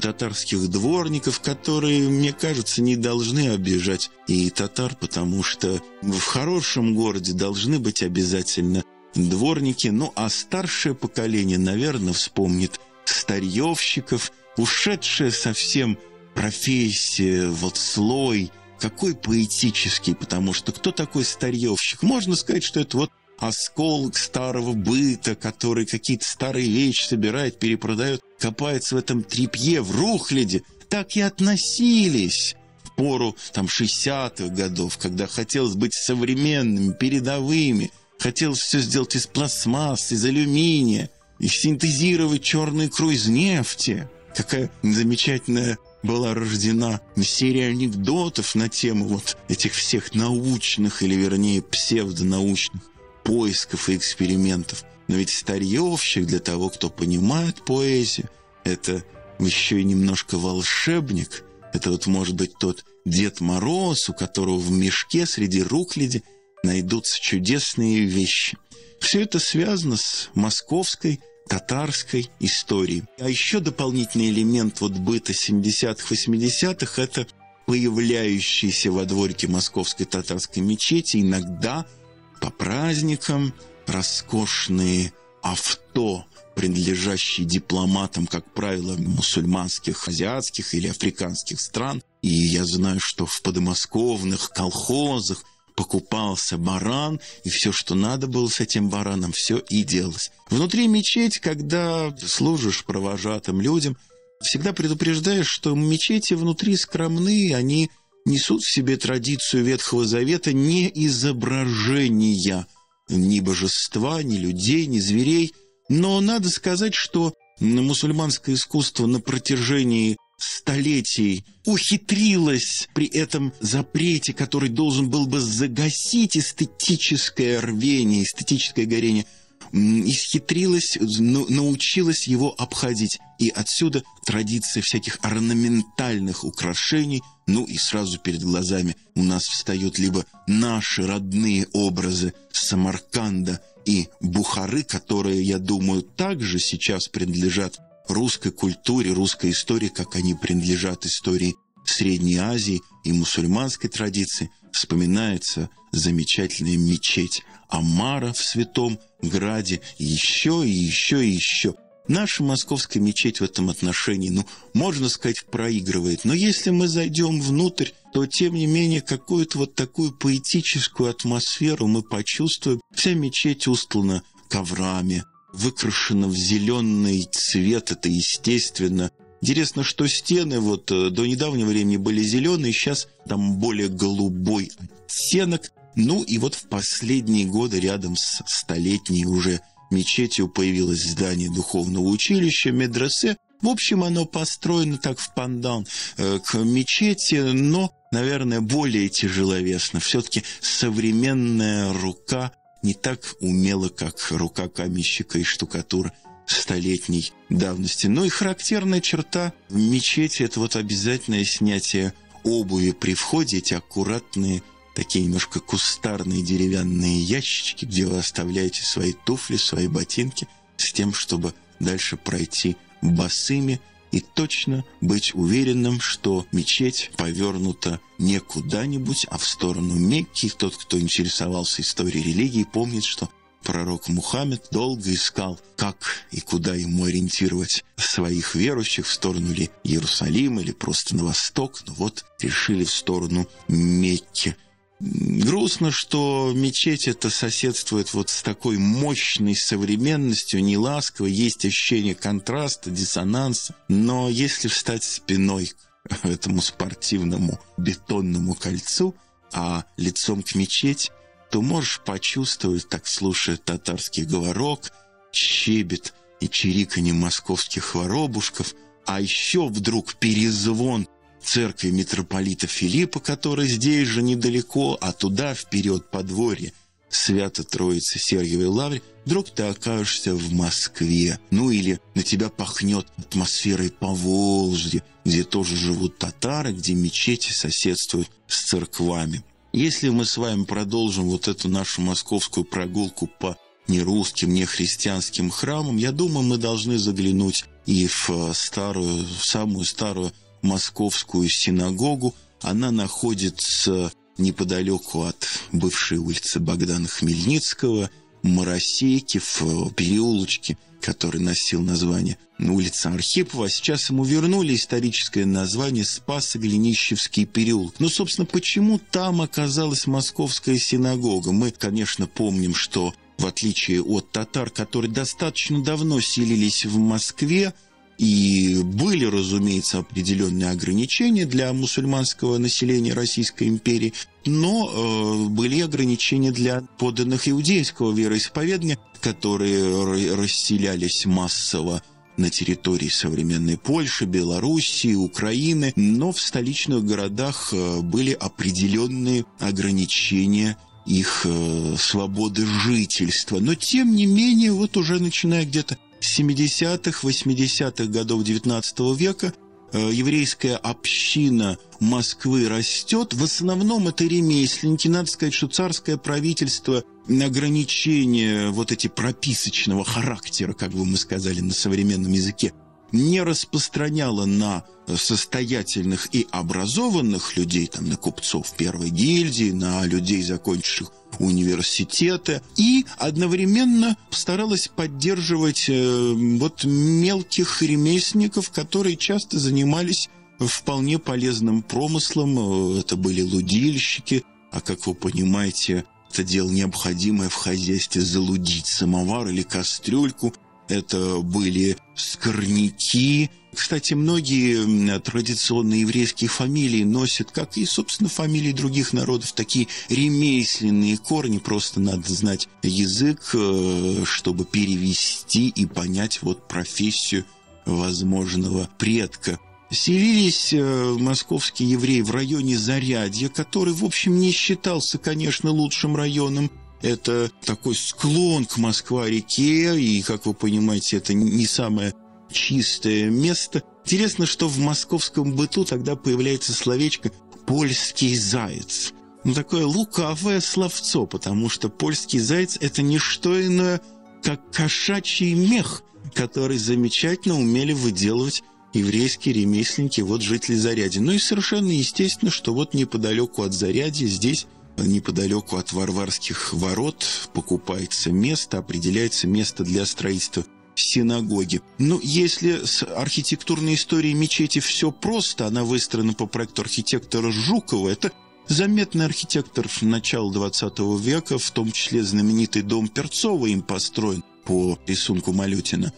татарских 0.00 0.68
дворников, 0.68 1.40
которые, 1.40 2.08
мне 2.08 2.32
кажется, 2.32 2.80
не 2.80 2.96
должны 2.96 3.50
обижать 3.50 4.10
и 4.28 4.50
татар, 4.50 4.94
потому 4.94 5.42
что 5.42 5.82
в 6.02 6.20
хорошем 6.20 6.94
городе 6.94 7.32
должны 7.32 7.78
быть 7.78 8.02
обязательно 8.02 8.84
дворники. 9.14 9.88
Ну, 9.88 10.12
а 10.14 10.28
старшее 10.28 10.94
поколение, 10.94 11.58
наверное, 11.58 12.12
вспомнит 12.12 12.80
старьевщиков, 13.04 14.32
ушедшая 14.56 15.30
совсем 15.30 15.98
профессия, 16.34 17.48
вот 17.48 17.76
слой, 17.76 18.50
какой 18.78 19.14
поэтический, 19.14 20.14
потому 20.14 20.52
что 20.52 20.72
кто 20.72 20.90
такой 20.92 21.24
старьевщик? 21.24 22.02
Можно 22.02 22.36
сказать, 22.36 22.64
что 22.64 22.80
это 22.80 22.96
вот 22.96 23.10
осколок 23.38 24.16
старого 24.16 24.72
быта, 24.72 25.34
который 25.34 25.86
какие-то 25.86 26.28
старые 26.28 26.68
вещи 26.68 27.06
собирает, 27.06 27.58
перепродает, 27.58 28.20
копается 28.38 28.94
в 28.94 28.98
этом 28.98 29.22
трепье, 29.22 29.82
в 29.82 29.90
рухляде. 29.96 30.62
Так 30.88 31.16
и 31.16 31.20
относились 31.20 32.56
в 32.84 32.94
пору 32.94 33.36
там 33.52 33.66
60-х 33.66 34.54
годов, 34.54 34.98
когда 34.98 35.26
хотелось 35.26 35.74
быть 35.74 35.94
современными, 35.94 36.92
передовыми, 36.92 37.90
хотелось 38.18 38.60
все 38.60 38.78
сделать 38.78 39.16
из 39.16 39.26
пластмассы, 39.26 40.14
из 40.14 40.24
алюминия, 40.24 41.10
и 41.40 41.48
синтезировать 41.48 42.42
черный 42.42 42.86
икру 42.86 43.10
из 43.10 43.26
нефти. 43.26 44.08
Какая 44.36 44.70
замечательная 44.82 45.78
была 46.02 46.34
рождена 46.34 47.00
серия 47.20 47.68
анекдотов 47.68 48.54
на 48.54 48.68
тему 48.68 49.06
вот 49.06 49.36
этих 49.48 49.72
всех 49.72 50.14
научных, 50.14 51.02
или 51.02 51.14
вернее 51.14 51.62
псевдонаучных 51.62 52.82
поисков 53.24 53.88
и 53.88 53.96
экспериментов. 53.96 54.84
Но 55.08 55.16
ведь 55.16 55.30
старьевщик 55.30 56.26
для 56.26 56.40
того, 56.40 56.70
кто 56.70 56.88
понимает 56.88 57.64
поэзию, 57.64 58.30
это 58.62 59.02
еще 59.38 59.80
и 59.80 59.84
немножко 59.84 60.38
волшебник. 60.38 61.44
Это 61.72 61.90
вот 61.90 62.06
может 62.06 62.36
быть 62.36 62.56
тот 62.58 62.84
Дед 63.04 63.40
Мороз, 63.40 64.08
у 64.08 64.14
которого 64.14 64.58
в 64.58 64.70
мешке 64.70 65.26
среди 65.26 65.62
рухляди 65.62 66.22
найдутся 66.62 67.20
чудесные 67.20 68.04
вещи. 68.04 68.56
Все 69.00 69.22
это 69.22 69.38
связано 69.38 69.96
с 69.96 70.30
московской 70.34 71.20
татарской 71.48 72.30
историей. 72.40 73.02
А 73.18 73.28
еще 73.28 73.60
дополнительный 73.60 74.30
элемент 74.30 74.80
вот 74.80 74.92
быта 74.92 75.32
70-х, 75.32 76.14
80-х– 76.14 77.02
это 77.02 77.26
появляющиеся 77.66 78.90
во 78.90 79.04
дворике 79.04 79.48
московской 79.48 80.06
татарской 80.06 80.62
мечети 80.62 81.18
иногда– 81.18 81.84
по 82.40 82.50
праздникам 82.50 83.52
роскошные 83.86 85.12
авто, 85.42 86.24
принадлежащие 86.54 87.46
дипломатам, 87.46 88.26
как 88.26 88.52
правило, 88.54 88.96
мусульманских, 88.96 90.08
азиатских 90.08 90.74
или 90.74 90.88
африканских 90.88 91.60
стран. 91.60 92.02
И 92.22 92.28
я 92.28 92.64
знаю, 92.64 93.00
что 93.00 93.26
в 93.26 93.42
подмосковных 93.42 94.50
колхозах 94.50 95.44
покупался 95.76 96.56
баран, 96.56 97.20
и 97.42 97.50
все, 97.50 97.72
что 97.72 97.94
надо 97.94 98.26
было 98.26 98.48
с 98.48 98.60
этим 98.60 98.88
бараном, 98.88 99.32
все 99.32 99.58
и 99.58 99.82
делалось. 99.82 100.30
Внутри 100.48 100.86
мечети, 100.86 101.40
когда 101.40 102.14
служишь 102.24 102.84
провожатым 102.84 103.60
людям, 103.60 103.96
всегда 104.40 104.72
предупреждаешь, 104.72 105.48
что 105.48 105.74
мечети 105.74 106.34
внутри 106.34 106.76
скромные, 106.76 107.56
они 107.56 107.90
несут 108.24 108.62
в 108.62 108.70
себе 108.70 108.96
традицию 108.96 109.64
Ветхого 109.64 110.04
Завета 110.04 110.52
не 110.52 110.90
изображения 111.06 112.66
ни 113.08 113.40
божества, 113.40 114.22
ни 114.22 114.36
людей, 114.36 114.86
ни 114.86 114.98
зверей. 114.98 115.52
Но 115.88 116.20
надо 116.20 116.48
сказать, 116.48 116.94
что 116.94 117.34
мусульманское 117.60 118.54
искусство 118.54 119.06
на 119.06 119.20
протяжении 119.20 120.16
столетий 120.38 121.44
ухитрилось 121.66 122.88
при 122.94 123.06
этом 123.06 123.52
запрете, 123.60 124.32
который 124.32 124.68
должен 124.68 125.10
был 125.10 125.26
бы 125.26 125.40
загасить 125.40 126.36
эстетическое 126.36 127.60
рвение, 127.60 128.22
эстетическое 128.22 128.86
горение– 128.86 129.26
исхитрилась, 129.74 130.96
научилась 131.00 132.28
его 132.28 132.54
обходить. 132.56 133.18
И 133.38 133.48
отсюда 133.48 134.04
традиция 134.24 134.82
всяких 134.82 135.18
орнаментальных 135.22 136.44
украшений, 136.44 137.22
ну 137.46 137.64
и 137.64 137.76
сразу 137.76 138.18
перед 138.18 138.42
глазами 138.42 138.96
у 139.14 139.24
нас 139.24 139.44
встают 139.44 139.98
либо 139.98 140.24
наши 140.46 141.06
родные 141.06 141.66
образы 141.72 142.34
Самарканда 142.52 143.60
и 143.84 144.08
Бухары, 144.20 144.84
которые, 144.84 145.42
я 145.42 145.58
думаю, 145.58 146.02
также 146.02 146.58
сейчас 146.58 147.08
принадлежат 147.08 147.78
русской 148.08 148.52
культуре, 148.52 149.12
русской 149.12 149.50
истории, 149.50 149.88
как 149.88 150.14
они 150.14 150.34
принадлежат 150.34 151.04
истории 151.04 151.54
Средней 151.84 152.36
Азии 152.36 152.80
и 153.04 153.12
мусульманской 153.12 153.90
традиции. 153.90 154.50
вспоминается 154.72 155.68
замечательная 155.92 156.76
мечеть 156.76 157.42
Амара 157.68 158.32
в 158.32 158.38
Святом 158.38 158.98
Граде, 159.28 159.80
еще 159.98 160.62
и 160.66 160.70
еще 160.70 161.24
и 161.24 161.30
еще. 161.30 161.74
Наша 162.06 162.42
московская 162.42 163.00
мечеть 163.00 163.40
в 163.40 163.44
этом 163.44 163.70
отношении, 163.70 164.28
ну, 164.28 164.44
можно 164.74 165.08
сказать, 165.08 165.46
проигрывает. 165.46 166.24
Но 166.24 166.34
если 166.34 166.68
мы 166.68 166.86
зайдем 166.86 167.40
внутрь, 167.40 167.90
то, 168.12 168.26
тем 168.26 168.54
не 168.54 168.66
менее, 168.66 169.00
какую-то 169.00 169.58
вот 169.58 169.74
такую 169.74 170.12
поэтическую 170.12 171.08
атмосферу 171.08 171.86
мы 171.86 172.02
почувствуем. 172.02 172.80
Вся 172.94 173.14
мечеть 173.14 173.66
устлана 173.66 174.22
коврами, 174.50 175.24
выкрашена 175.54 176.28
в 176.28 176.36
зеленый 176.36 177.26
цвет, 177.32 177.90
это 177.90 178.10
естественно. 178.10 179.10
Интересно, 179.40 179.82
что 179.82 180.06
стены 180.06 180.60
вот 180.60 180.90
э, 180.90 181.10
до 181.10 181.26
недавнего 181.26 181.68
времени 181.68 181.96
были 181.96 182.22
зеленые, 182.22 182.72
сейчас 182.72 183.08
там 183.26 183.58
более 183.58 183.88
голубой 183.88 184.70
оттенок. 185.06 185.72
Ну 185.96 186.22
и 186.22 186.38
вот 186.38 186.54
в 186.54 186.68
последние 186.68 187.46
годы 187.46 187.80
рядом 187.80 188.16
с 188.16 188.42
столетней 188.46 189.26
уже 189.26 189.60
мечетью 189.90 190.48
появилось 190.48 191.02
здание 191.02 191.50
духовного 191.50 192.08
училища, 192.08 192.72
медресе. 192.72 193.36
В 193.62 193.68
общем, 193.68 194.02
оно 194.04 194.26
построено 194.26 194.98
так 194.98 195.18
в 195.18 195.32
пандан 195.34 195.86
э, 196.18 196.38
к 196.44 196.54
мечети, 196.58 197.36
но, 197.36 197.92
наверное, 198.12 198.60
более 198.60 199.08
тяжеловесно. 199.08 200.00
Все-таки 200.00 200.42
современная 200.60 201.92
рука 201.92 202.52
не 202.82 202.92
так 202.92 203.20
умела, 203.40 203.88
как 203.88 204.16
рука 204.30 204.68
каменщика 204.68 205.38
и 205.38 205.44
штукатура 205.44 206.12
столетней 206.46 207.32
давности. 207.48 208.06
Ну 208.06 208.24
и 208.24 208.28
характерная 208.28 209.00
черта 209.00 209.54
в 209.70 209.76
мечети– 209.76 210.42
это 210.44 210.60
вот 210.60 210.76
обязательное 210.76 211.44
снятие 211.44 212.12
обуви 212.42 212.92
при 212.92 213.14
входе, 213.14 213.58
эти 213.58 213.72
аккуратные 213.72 214.62
такие 214.94 215.24
немножко 215.24 215.60
кустарные 215.60 216.42
деревянные 216.42 217.20
ящички, 217.20 217.84
где 217.84 218.06
вы 218.06 218.18
оставляете 218.18 218.82
свои 218.82 219.12
туфли, 219.12 219.56
свои 219.56 219.88
ботинки, 219.88 220.48
с 220.76 220.92
тем, 220.92 221.12
чтобы 221.12 221.54
дальше 221.80 222.16
пройти 222.16 222.76
босыми 223.02 223.80
и 224.12 224.20
точно 224.20 224.84
быть 225.00 225.34
уверенным, 225.34 226.00
что 226.00 226.46
мечеть 226.52 227.10
повернута 227.16 228.00
не 228.18 228.38
куда-нибудь, 228.38 229.26
а 229.28 229.38
в 229.38 229.46
сторону 229.46 229.94
Мекки. 229.94 230.48
Тот, 230.56 230.76
кто 230.76 231.00
интересовался 231.00 231.82
историей 231.82 232.22
религии, 232.22 232.62
помнит, 232.62 233.04
что 233.04 233.28
пророк 233.64 234.08
Мухаммед 234.08 234.68
долго 234.70 235.12
искал, 235.12 235.58
как 235.76 235.96
и 236.30 236.40
куда 236.40 236.74
ему 236.76 237.04
ориентировать 237.06 237.84
своих 237.96 238.54
верующих, 238.54 239.06
в 239.06 239.12
сторону 239.12 239.52
ли 239.52 239.70
Иерусалима 239.82 240.62
или 240.62 240.72
просто 240.72 241.16
на 241.16 241.24
восток. 241.24 241.82
Но 241.86 241.94
вот 241.94 242.24
решили 242.40 242.84
в 242.84 242.92
сторону 242.92 243.48
Мекки. 243.66 244.56
Грустно, 245.00 245.90
что 245.90 246.52
мечеть 246.54 247.08
это 247.08 247.28
соседствует 247.28 248.14
вот 248.14 248.30
с 248.30 248.42
такой 248.42 248.78
мощной 248.78 249.56
современностью, 249.56 250.62
неласково, 250.62 251.26
есть 251.26 251.64
ощущение 251.64 252.14
контраста, 252.14 252.90
диссонанса. 252.90 253.74
Но 253.88 254.28
если 254.28 254.68
встать 254.68 255.02
спиной 255.02 255.72
к 256.08 256.24
этому 256.24 256.62
спортивному 256.62 257.58
бетонному 257.76 258.54
кольцу, 258.54 259.14
а 259.52 259.84
лицом 259.96 260.42
к 260.42 260.54
мечеть, 260.54 261.10
то 261.50 261.60
можешь 261.60 262.00
почувствовать, 262.04 262.88
так 262.88 263.06
слушая 263.06 263.56
татарский 263.56 264.24
говорок, 264.24 264.92
щебет 265.32 266.14
и 266.40 266.48
чириканье 266.48 267.12
московских 267.12 267.94
воробушков, 267.94 268.74
а 269.06 269.20
еще 269.20 269.68
вдруг 269.68 270.14
перезвон 270.16 271.08
церкви 271.44 271.90
митрополита 271.90 272.66
Филиппа, 272.66 273.20
которая 273.20 273.66
здесь 273.66 274.08
же 274.08 274.22
недалеко, 274.22 274.98
а 275.00 275.12
туда 275.12 275.54
вперед 275.54 276.10
подворье 276.10 276.72
Свято-Троицы 277.08 278.18
Сергиевой 278.18 278.66
Лавре, 278.66 279.02
вдруг 279.24 279.50
ты 279.50 279.64
окажешься 279.64 280.34
в 280.34 280.52
Москве. 280.52 281.38
Ну 281.50 281.70
или 281.70 282.00
на 282.14 282.22
тебя 282.22 282.48
пахнет 282.48 283.06
атмосферой 283.16 283.90
Поволжья, 283.90 285.04
где 285.24 285.44
тоже 285.44 285.76
живут 285.76 286.18
татары, 286.18 286.72
где 286.72 286.94
мечети 286.94 287.52
соседствуют 287.52 288.30
с 288.48 288.64
церквами. 288.64 289.44
Если 289.72 290.08
мы 290.08 290.24
с 290.24 290.36
вами 290.36 290.64
продолжим 290.64 291.24
вот 291.24 291.48
эту 291.48 291.68
нашу 291.68 292.00
московскую 292.00 292.64
прогулку 292.64 293.26
по 293.26 293.56
не 293.86 294.00
русским, 294.00 294.52
не 294.52 294.64
христианским 294.64 295.50
храмам, 295.50 295.96
я 295.96 296.12
думаю, 296.12 296.46
мы 296.46 296.58
должны 296.58 296.98
заглянуть 296.98 297.64
и 297.86 298.06
в 298.06 298.52
старую, 298.54 299.24
в 299.24 299.44
самую 299.44 299.84
старую 299.84 300.32
московскую 300.64 301.48
синагогу. 301.48 302.34
Она 302.62 302.90
находится 302.90 304.10
неподалеку 304.38 305.22
от 305.22 305.46
бывшей 305.70 306.18
улицы 306.18 306.58
Богдана 306.58 307.06
Хмельницкого, 307.06 308.10
Моросейки, 308.42 309.38
в 309.38 309.92
переулочке, 309.94 310.76
который 311.00 311.40
носил 311.40 311.80
название 311.80 312.36
улица 312.58 313.10
Архипова. 313.10 313.66
А 313.66 313.68
сейчас 313.68 314.10
ему 314.10 314.24
вернули 314.24 314.74
историческое 314.74 315.44
название 315.44 316.04
Спасо-Глинищевский 316.04 317.46
переулок. 317.46 317.94
Ну, 318.00 318.08
собственно, 318.08 318.46
почему 318.46 318.98
там 318.98 319.40
оказалась 319.40 320.06
московская 320.06 320.78
синагога? 320.78 321.52
Мы, 321.52 321.70
конечно, 321.70 322.26
помним, 322.26 322.74
что 322.74 323.14
в 323.38 323.46
отличие 323.46 324.02
от 324.02 324.30
татар, 324.30 324.70
которые 324.70 325.10
достаточно 325.10 325.82
давно 325.82 326.20
селились 326.20 326.84
в 326.84 326.98
Москве, 326.98 327.74
и 328.18 328.80
были, 328.82 329.24
разумеется, 329.24 329.98
определенные 329.98 330.70
ограничения 330.70 331.46
для 331.46 331.72
мусульманского 331.72 332.58
населения 332.58 333.12
Российской 333.12 333.68
империи, 333.68 334.12
но 334.46 334.88
э, 334.88 335.48
были 335.48 335.80
ограничения 335.80 336.52
для 336.52 336.82
подданных 336.98 337.48
иудейского 337.48 338.12
вероисповедания, 338.12 338.98
которые 339.20 340.34
расселялись 340.34 341.26
массово 341.26 342.02
на 342.36 342.50
территории 342.50 343.08
современной 343.08 343.78
Польши, 343.78 344.24
Белоруссии, 344.24 345.14
Украины, 345.14 345.92
но 345.96 346.32
в 346.32 346.40
столичных 346.40 347.04
городах 347.04 347.70
э, 347.72 348.00
были 348.00 348.32
определенные 348.32 349.44
ограничения 349.60 350.76
их 351.06 351.42
э, 351.44 351.96
свободы 351.98 352.66
жительства. 352.66 353.58
Но, 353.60 353.74
тем 353.74 354.14
не 354.14 354.26
менее, 354.26 354.72
вот 354.72 354.96
уже 354.96 355.20
начиная 355.20 355.64
где-то 355.64 355.98
70-х, 356.24 357.26
80-х 357.26 358.04
годов 358.06 358.42
XIX 358.42 359.16
века 359.16 359.52
э, 359.92 360.10
еврейская 360.12 360.76
община 360.76 361.78
Москвы 362.00 362.68
растет. 362.68 363.34
В 363.34 363.44
основном 363.44 364.08
это 364.08 364.24
ремесленники. 364.24 365.08
Надо 365.08 365.30
сказать, 365.30 365.54
что 365.54 365.68
царское 365.68 366.16
правительство 366.16 367.04
ограничения 367.28 368.68
вот 368.70 368.92
эти 368.92 369.06
прописочного 369.08 370.04
характера, 370.04 370.72
как 370.72 370.90
бы 370.90 371.04
мы 371.04 371.16
сказали 371.16 371.60
на 371.60 371.72
современном 371.72 372.32
языке, 372.32 372.72
не 373.14 373.42
распространяло 373.42 374.44
на 374.44 374.84
состоятельных 375.16 376.34
и 376.34 376.46
образованных 376.50 377.56
людей, 377.56 377.86
там, 377.86 378.08
на 378.08 378.16
купцов 378.16 378.72
первой 378.76 379.10
гильдии, 379.10 379.70
на 379.70 380.04
людей, 380.04 380.42
закончивших 380.42 381.10
университеты, 381.38 382.62
и 382.76 383.04
одновременно 383.18 384.16
старалась 384.30 384.88
поддерживать 384.88 385.86
э, 385.88 386.32
вот 386.58 386.84
мелких 386.84 387.82
ремесленников, 387.82 388.70
которые 388.70 389.16
часто 389.16 389.58
занимались 389.58 390.28
вполне 390.58 391.18
полезным 391.18 391.82
промыслом. 391.82 392.96
Это 392.98 393.16
были 393.16 393.42
лудильщики, 393.42 394.44
а 394.70 394.80
как 394.80 395.06
вы 395.06 395.14
понимаете, 395.14 396.04
это 396.30 396.42
дело 396.42 396.70
необходимое 396.70 397.48
в 397.48 397.54
хозяйстве 397.54 398.20
залудить 398.20 398.86
самовар 398.86 399.48
или 399.48 399.62
кастрюльку. 399.62 400.54
Это 400.88 401.38
были 401.40 401.96
скорняки, 402.14 403.50
кстати, 403.74 404.14
многие 404.14 405.18
традиционные 405.18 406.02
еврейские 406.02 406.48
фамилии 406.48 407.02
носят, 407.02 407.50
как 407.50 407.76
и, 407.76 407.84
собственно, 407.84 408.28
фамилии 408.28 408.72
других 408.72 409.12
народов, 409.12 409.52
такие 409.52 409.88
ремесленные 410.08 411.18
корни. 411.18 411.58
Просто 411.58 412.00
надо 412.00 412.32
знать 412.32 412.68
язык, 412.82 413.50
э, 413.54 414.22
чтобы 414.24 414.64
перевести 414.64 415.68
и 415.68 415.86
понять 415.86 416.40
вот 416.42 416.68
профессию 416.68 417.44
возможного 417.84 418.88
предка. 418.96 419.58
Селились 419.90 420.72
э, 420.72 421.16
московские 421.18 421.90
евреи 421.90 422.20
в 422.20 422.30
районе 422.30 422.78
Зарядья, 422.78 423.48
который, 423.48 423.92
в 423.92 424.04
общем, 424.04 424.38
не 424.38 424.50
считался, 424.50 425.18
конечно, 425.18 425.70
лучшим 425.70 426.16
районом 426.16 426.70
это 427.04 427.50
такой 427.64 427.94
склон 427.94 428.64
к 428.64 428.78
Москва-реке, 428.78 430.00
и, 430.00 430.22
как 430.22 430.46
вы 430.46 430.54
понимаете, 430.54 431.18
это 431.18 431.34
не 431.34 431.66
самое 431.66 432.14
чистое 432.50 433.28
место. 433.28 433.82
Интересно, 434.04 434.46
что 434.46 434.68
в 434.68 434.78
московском 434.78 435.54
быту 435.54 435.84
тогда 435.84 436.16
появляется 436.16 436.72
словечко 436.72 437.30
«польский 437.66 438.34
заяц». 438.36 439.12
Ну, 439.44 439.52
такое 439.52 439.84
лукавое 439.84 440.60
словцо, 440.62 441.26
потому 441.26 441.68
что 441.68 441.90
польский 441.90 442.38
заяц– 442.38 442.78
это 442.80 443.02
не 443.02 443.18
что 443.18 443.60
иное, 443.60 444.00
как 444.42 444.70
кошачий 444.70 445.52
мех, 445.52 446.02
который 446.32 446.78
замечательно 446.78 447.58
умели 447.58 447.92
выделывать 447.92 448.62
еврейские 448.94 449.56
ремесленники, 449.56 450.22
вот 450.22 450.40
жители 450.40 450.76
Заряди. 450.76 451.18
Ну 451.18 451.32
и 451.32 451.38
совершенно 451.38 451.90
естественно, 451.90 452.50
что 452.50 452.72
вот 452.72 452.94
неподалеку 452.94 453.62
от 453.62 453.74
Заряди, 453.74 454.26
здесь 454.26 454.66
неподалеку 454.98 455.76
от 455.76 455.92
Варварских 455.92 456.72
ворот 456.72 457.24
покупается 457.52 458.30
место, 458.30 458.78
определяется 458.78 459.46
место 459.46 459.84
для 459.84 460.06
строительства 460.06 460.64
синагоги. 460.94 461.80
Ну, 461.98 462.20
если 462.22 462.84
с 462.84 463.02
архитектурной 463.02 463.94
историей 463.94 464.34
мечети 464.34 464.78
все 464.78 465.10
просто, 465.10 465.66
она 465.66 465.84
выстроена 465.84 466.34
по 466.34 466.46
проекту 466.46 466.82
архитектора 466.82 467.50
Жукова, 467.50 468.08
это 468.08 468.32
заметный 468.68 469.24
архитектор 469.24 469.86
начала 470.00 470.52
20 470.52 470.98
века, 471.20 471.58
в 471.58 471.70
том 471.70 471.92
числе 471.92 472.22
знаменитый 472.22 472.82
дом 472.82 473.08
Перцова 473.08 473.66
им 473.66 473.82
построен 473.82 474.42
по 474.64 474.98
рисунку 475.06 475.52
Малютина, 475.52 476.12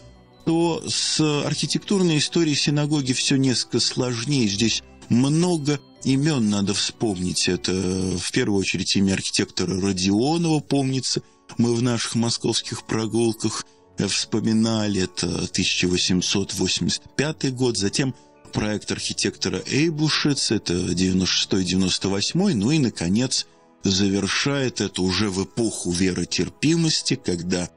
то 0.45 0.83
с 0.87 1.19
архитектурной 1.45 2.19
историей 2.19 2.55
синагоги 2.55 3.13
все 3.13 3.35
несколько 3.35 3.79
сложнее. 3.79 4.47
Здесь 4.47 4.83
много 5.09 5.79
имен 6.03 6.49
надо 6.49 6.73
вспомнить. 6.73 7.47
Это 7.47 7.71
в 7.71 8.31
первую 8.31 8.59
очередь 8.59 8.95
имя 8.95 9.13
архитектора 9.13 9.79
Родионова 9.79 10.59
помнится. 10.59 11.21
Мы 11.57 11.75
в 11.75 11.81
наших 11.81 12.15
московских 12.15 12.85
прогулках 12.85 13.65
вспоминали. 14.07 15.03
Это 15.03 15.27
1885 15.27 17.55
год. 17.55 17.77
Затем 17.77 18.13
проект 18.53 18.91
архитектора 18.91 19.61
Эйбушец. 19.65 20.51
Это 20.51 20.73
96-98. 20.73 22.53
Ну 22.53 22.71
и, 22.71 22.79
наконец, 22.79 23.47
завершает 23.83 24.81
это 24.81 25.01
уже 25.01 25.29
в 25.29 25.43
эпоху 25.43 25.91
веротерпимости, 25.91 27.15
когда 27.15 27.65
Э, 27.65 27.76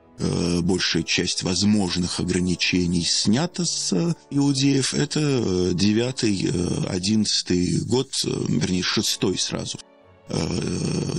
большая 0.63 1.03
часть 1.03 1.43
возможных 1.43 2.21
ограничений 2.21 3.03
снята 3.05 3.65
с 3.65 3.93
э, 3.93 4.15
иудеев. 4.31 4.95
Это 4.95 5.21
э, 5.21 5.71
девятый, 5.75 6.51
одиннадцатый 6.89 7.81
год, 7.81 8.11
вернее, 8.25 8.83
шестой 8.83 9.39
сразу 9.39 9.79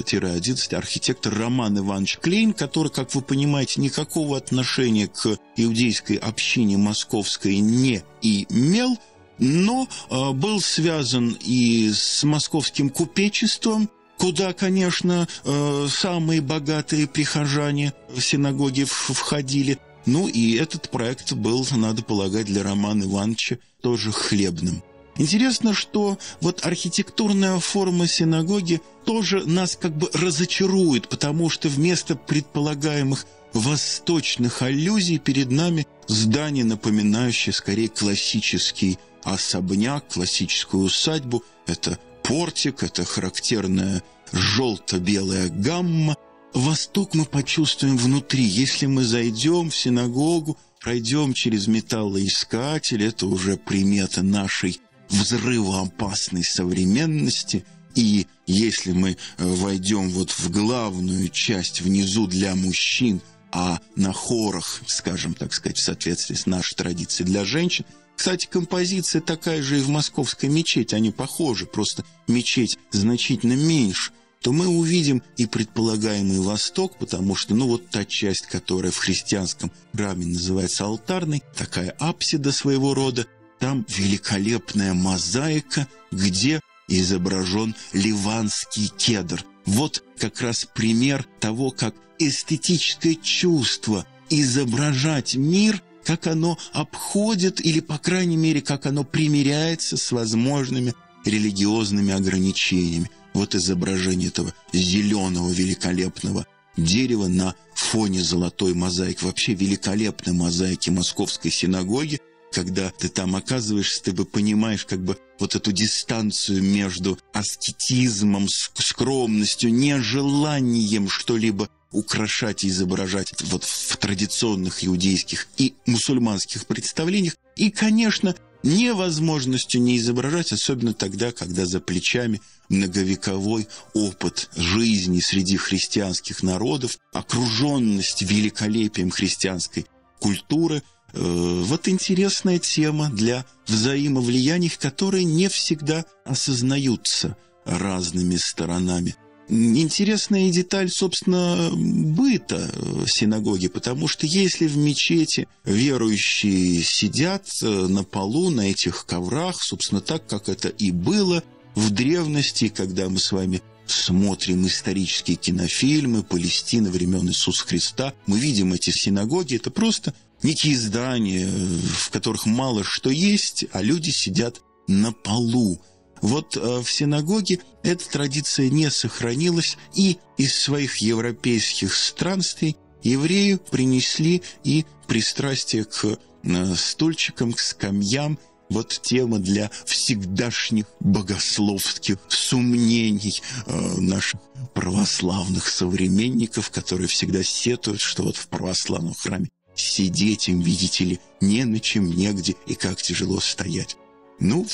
тире 0.05 0.29
11 0.29 0.73
архитектор 0.73 1.37
Роман 1.37 1.77
Иванович 1.77 2.19
Клейн, 2.19 2.53
который, 2.53 2.89
как 2.89 3.13
вы 3.13 3.21
понимаете, 3.21 3.81
никакого 3.81 4.37
отношения 4.37 5.07
к 5.07 5.37
иудейской 5.57 6.15
общине 6.15 6.77
московской 6.77 7.57
не 7.57 8.03
имел, 8.21 8.97
но 9.37 9.85
был 10.07 10.61
связан 10.61 11.37
и 11.41 11.91
с 11.93 12.23
московским 12.23 12.89
купечеством, 12.89 13.89
куда, 14.21 14.53
конечно, 14.53 15.27
э, 15.43 15.87
самые 15.89 16.41
богатые 16.41 17.07
прихожане 17.07 17.91
в 18.15 18.21
синагоге 18.21 18.85
входили. 18.85 19.79
Ну 20.05 20.27
и 20.27 20.57
этот 20.57 20.91
проект 20.91 21.33
был, 21.33 21.65
надо 21.71 22.03
полагать, 22.03 22.45
для 22.45 22.61
Романа 22.61 23.03
Ивановича 23.03 23.57
тоже 23.81 24.11
хлебным. 24.11 24.83
Интересно, 25.17 25.73
что 25.73 26.19
вот 26.39 26.63
архитектурная 26.63 27.59
форма 27.59 28.07
синагоги 28.07 28.79
тоже 29.05 29.43
нас 29.45 29.75
как 29.75 29.97
бы 29.97 30.07
разочарует, 30.13 31.09
потому 31.09 31.49
что 31.49 31.67
вместо 31.67 32.15
предполагаемых 32.15 33.25
восточных 33.53 34.61
аллюзий 34.61 35.17
перед 35.17 35.49
нами 35.49 35.87
здание, 36.07 36.63
напоминающее 36.63 37.53
скорее 37.53 37.89
классический 37.89 38.99
особняк, 39.23 40.07
классическую 40.09 40.83
усадьбу. 40.83 41.43
Это 41.65 41.97
портик, 42.23 42.83
это 42.83 43.05
характерная 43.05 44.03
желто-белая 44.31 45.49
гамма. 45.49 46.15
Восток 46.53 47.13
мы 47.13 47.25
почувствуем 47.25 47.97
внутри. 47.97 48.43
Если 48.43 48.85
мы 48.85 49.03
зайдем 49.03 49.69
в 49.69 49.75
синагогу, 49.75 50.57
пройдем 50.81 51.33
через 51.33 51.67
металлоискатель, 51.67 53.03
это 53.03 53.25
уже 53.27 53.57
примета 53.57 54.21
нашей 54.21 54.81
взрывоопасной 55.09 56.43
современности. 56.43 57.65
И 57.95 58.27
если 58.47 58.93
мы 58.93 59.11
э, 59.11 59.15
войдем 59.37 60.09
вот 60.09 60.31
в 60.31 60.49
главную 60.49 61.29
часть 61.29 61.81
внизу 61.81 62.27
для 62.27 62.55
мужчин, 62.55 63.21
а 63.51 63.79
на 63.97 64.13
хорах, 64.13 64.81
скажем 64.87 65.33
так 65.33 65.53
сказать, 65.53 65.77
в 65.77 65.81
соответствии 65.81 66.35
с 66.35 66.45
нашей 66.45 66.75
традицией 66.75 67.29
для 67.29 67.43
женщин– 67.43 67.85
кстати, 68.21 68.45
композиция 68.45 69.19
такая 69.19 69.63
же 69.63 69.79
и 69.79 69.81
в 69.81 69.89
московской 69.89 70.47
мечети, 70.47 70.93
они 70.93 71.09
похожи, 71.09 71.65
просто 71.65 72.05
мечеть 72.27 72.77
значительно 72.91 73.53
меньше 73.53 74.11
то 74.43 74.51
мы 74.51 74.67
увидим 74.67 75.23
и 75.37 75.47
предполагаемый 75.47 76.39
Восток, 76.39 76.97
потому 76.99 77.35
что, 77.35 77.55
ну, 77.55 77.67
вот 77.67 77.89
та 77.89 78.05
часть, 78.05 78.45
которая 78.45 78.91
в 78.91 78.97
христианском 78.97 79.71
храме 79.93 80.25
называется 80.27 80.85
алтарной, 80.85 81.41
такая 81.55 81.95
апсида 81.99 82.51
своего 82.51 82.93
рода, 82.95 83.25
там 83.59 83.85
великолепная 83.87 84.93
мозаика, 84.93 85.87
где 86.11 86.59
изображен 86.87 87.75
ливанский 87.93 88.91
кедр. 88.97 89.43
Вот 89.65 90.03
как 90.19 90.41
раз 90.41 90.67
пример 90.73 91.25
того, 91.39 91.69
как 91.71 91.95
эстетическое 92.19 93.15
чувство 93.15 94.05
изображать 94.29 95.35
мир– 95.35 95.81
как 96.03 96.27
оно 96.27 96.57
обходит 96.73 97.63
или, 97.63 97.79
по 97.79 97.97
крайней 97.97 98.37
мере, 98.37 98.61
как 98.61 98.85
оно 98.85 99.03
примиряется 99.03 99.97
с 99.97 100.11
возможными 100.11 100.93
религиозными 101.25 102.13
ограничениями. 102.13 103.09
Вот 103.33 103.55
изображение 103.55 104.29
этого 104.29 104.53
зеленого 104.73 105.49
великолепного 105.51 106.45
дерева 106.77 107.27
на 107.27 107.55
фоне 107.75 108.21
золотой 108.21 108.73
мозаики. 108.73 109.23
Вообще 109.23 109.53
великолепной 109.53 110.33
мозаики 110.33 110.89
Московской 110.89 111.51
синагоги. 111.51 112.19
Когда 112.51 112.89
ты 112.89 113.07
там 113.07 113.37
оказываешься, 113.37 114.03
ты 114.03 114.11
бы 114.11 114.25
понимаешь 114.25 114.85
как 114.85 115.01
бы 115.01 115.17
вот 115.39 115.55
эту 115.55 115.71
дистанцию 115.71 116.61
между 116.61 117.17
аскетизмом, 117.33 118.49
скромностью, 118.49 119.73
нежеланием 119.73 121.07
что-либо 121.07 121.69
украшать 121.91 122.63
и 122.63 122.69
изображать 122.69 123.33
вот 123.43 123.63
в 123.63 123.97
традиционных 123.97 124.85
иудейских 124.85 125.47
и 125.57 125.73
мусульманских 125.85 126.65
представлениях. 126.65 127.35
И, 127.55 127.69
конечно, 127.69 128.35
невозможностью 128.63 129.81
не 129.81 129.97
изображать, 129.97 130.51
особенно 130.51 130.93
тогда, 130.93 131.31
когда 131.31 131.65
за 131.65 131.79
плечами 131.79 132.41
многовековой 132.69 133.67
опыт 133.93 134.49
жизни 134.55 135.19
среди 135.19 135.57
христианских 135.57 136.43
народов, 136.43 136.97
окруженность 137.13 138.21
великолепием 138.21 139.09
христианской 139.09 139.85
культуры. 140.19 140.83
Э, 141.13 141.63
вот 141.65 141.87
интересная 141.87 142.59
тема 142.59 143.09
для 143.09 143.45
взаимовлияний, 143.67 144.69
которые 144.69 145.25
не 145.25 145.49
всегда 145.49 146.05
осознаются 146.25 147.35
разными 147.65 148.37
сторонами 148.37 149.15
интересная 149.51 150.49
деталь, 150.49 150.89
собственно, 150.89 151.69
быта 151.73 152.71
синагоги, 153.05 153.67
потому 153.67 154.07
что 154.07 154.25
если 154.25 154.67
в 154.67 154.77
мечети 154.77 155.47
верующие 155.65 156.81
сидят 156.83 157.47
э, 157.61 157.67
на 157.67 158.03
полу, 158.03 158.49
на 158.49 158.71
этих 158.71 159.05
коврах, 159.05 159.61
собственно, 159.61 160.01
так, 160.01 160.25
как 160.25 160.47
это 160.47 160.69
и 160.69 160.91
было 160.91 161.43
в 161.75 161.89
древности, 161.91 162.69
когда 162.69 163.09
мы 163.09 163.19
с 163.19 163.31
вами 163.31 163.61
смотрим 163.85 164.65
исторические 164.67 165.35
кинофильмы 165.35 166.23
Палестины 166.23 166.89
времен 166.89 167.27
Иисуса 167.27 167.65
Христа, 167.65 168.13
мы 168.25 168.39
видим 168.39 168.73
эти 168.73 168.89
синагоги, 168.89 169.57
это 169.57 169.69
просто 169.69 170.13
некие 170.43 170.77
здания, 170.77 171.47
в 171.47 172.09
которых 172.09 172.45
мало 172.45 172.83
что 172.83 173.09
есть, 173.09 173.65
а 173.73 173.81
люди 173.81 174.11
сидят 174.11 174.61
на 174.87 175.11
полу. 175.11 175.81
Вот 176.21 176.55
э, 176.55 176.81
в 176.81 176.89
синагоге 176.91 177.59
эта 177.83 178.07
традиция 178.09 178.69
не 178.69 178.89
сохранилась, 178.91 179.77
и 179.95 180.17
из 180.37 180.55
своих 180.55 180.97
европейских 180.97 181.93
странствий 181.95 182.77
еврею 183.03 183.59
принесли 183.59 184.43
и 184.63 184.85
пристрастие 185.07 185.85
к 185.85 186.05
э, 186.43 186.75
стульчикам, 186.75 187.53
к 187.53 187.59
скамьям, 187.59 188.37
вот 188.69 189.01
тема 189.03 189.39
для 189.39 189.69
всегдашних 189.85 190.85
богословских 191.01 192.17
сомнений 192.29 193.41
э, 193.65 193.97
наших 193.97 194.39
православных 194.73 195.67
современников, 195.67 196.69
которые 196.69 197.07
всегда 197.07 197.43
сетуют, 197.43 197.99
что 197.99 198.23
вот 198.23 198.37
в 198.37 198.47
православном 198.47 199.13
храме 199.13 199.49
сидеть 199.75 200.47
им, 200.47 200.61
видите 200.61 201.03
ли, 201.03 201.19
не 201.41 201.65
на 201.65 201.79
чем, 201.79 202.09
негде, 202.09 202.55
и 202.67 202.75
как 202.75 203.01
тяжело 203.01 203.39
стоять. 203.39 203.97
Ну, 204.41 204.65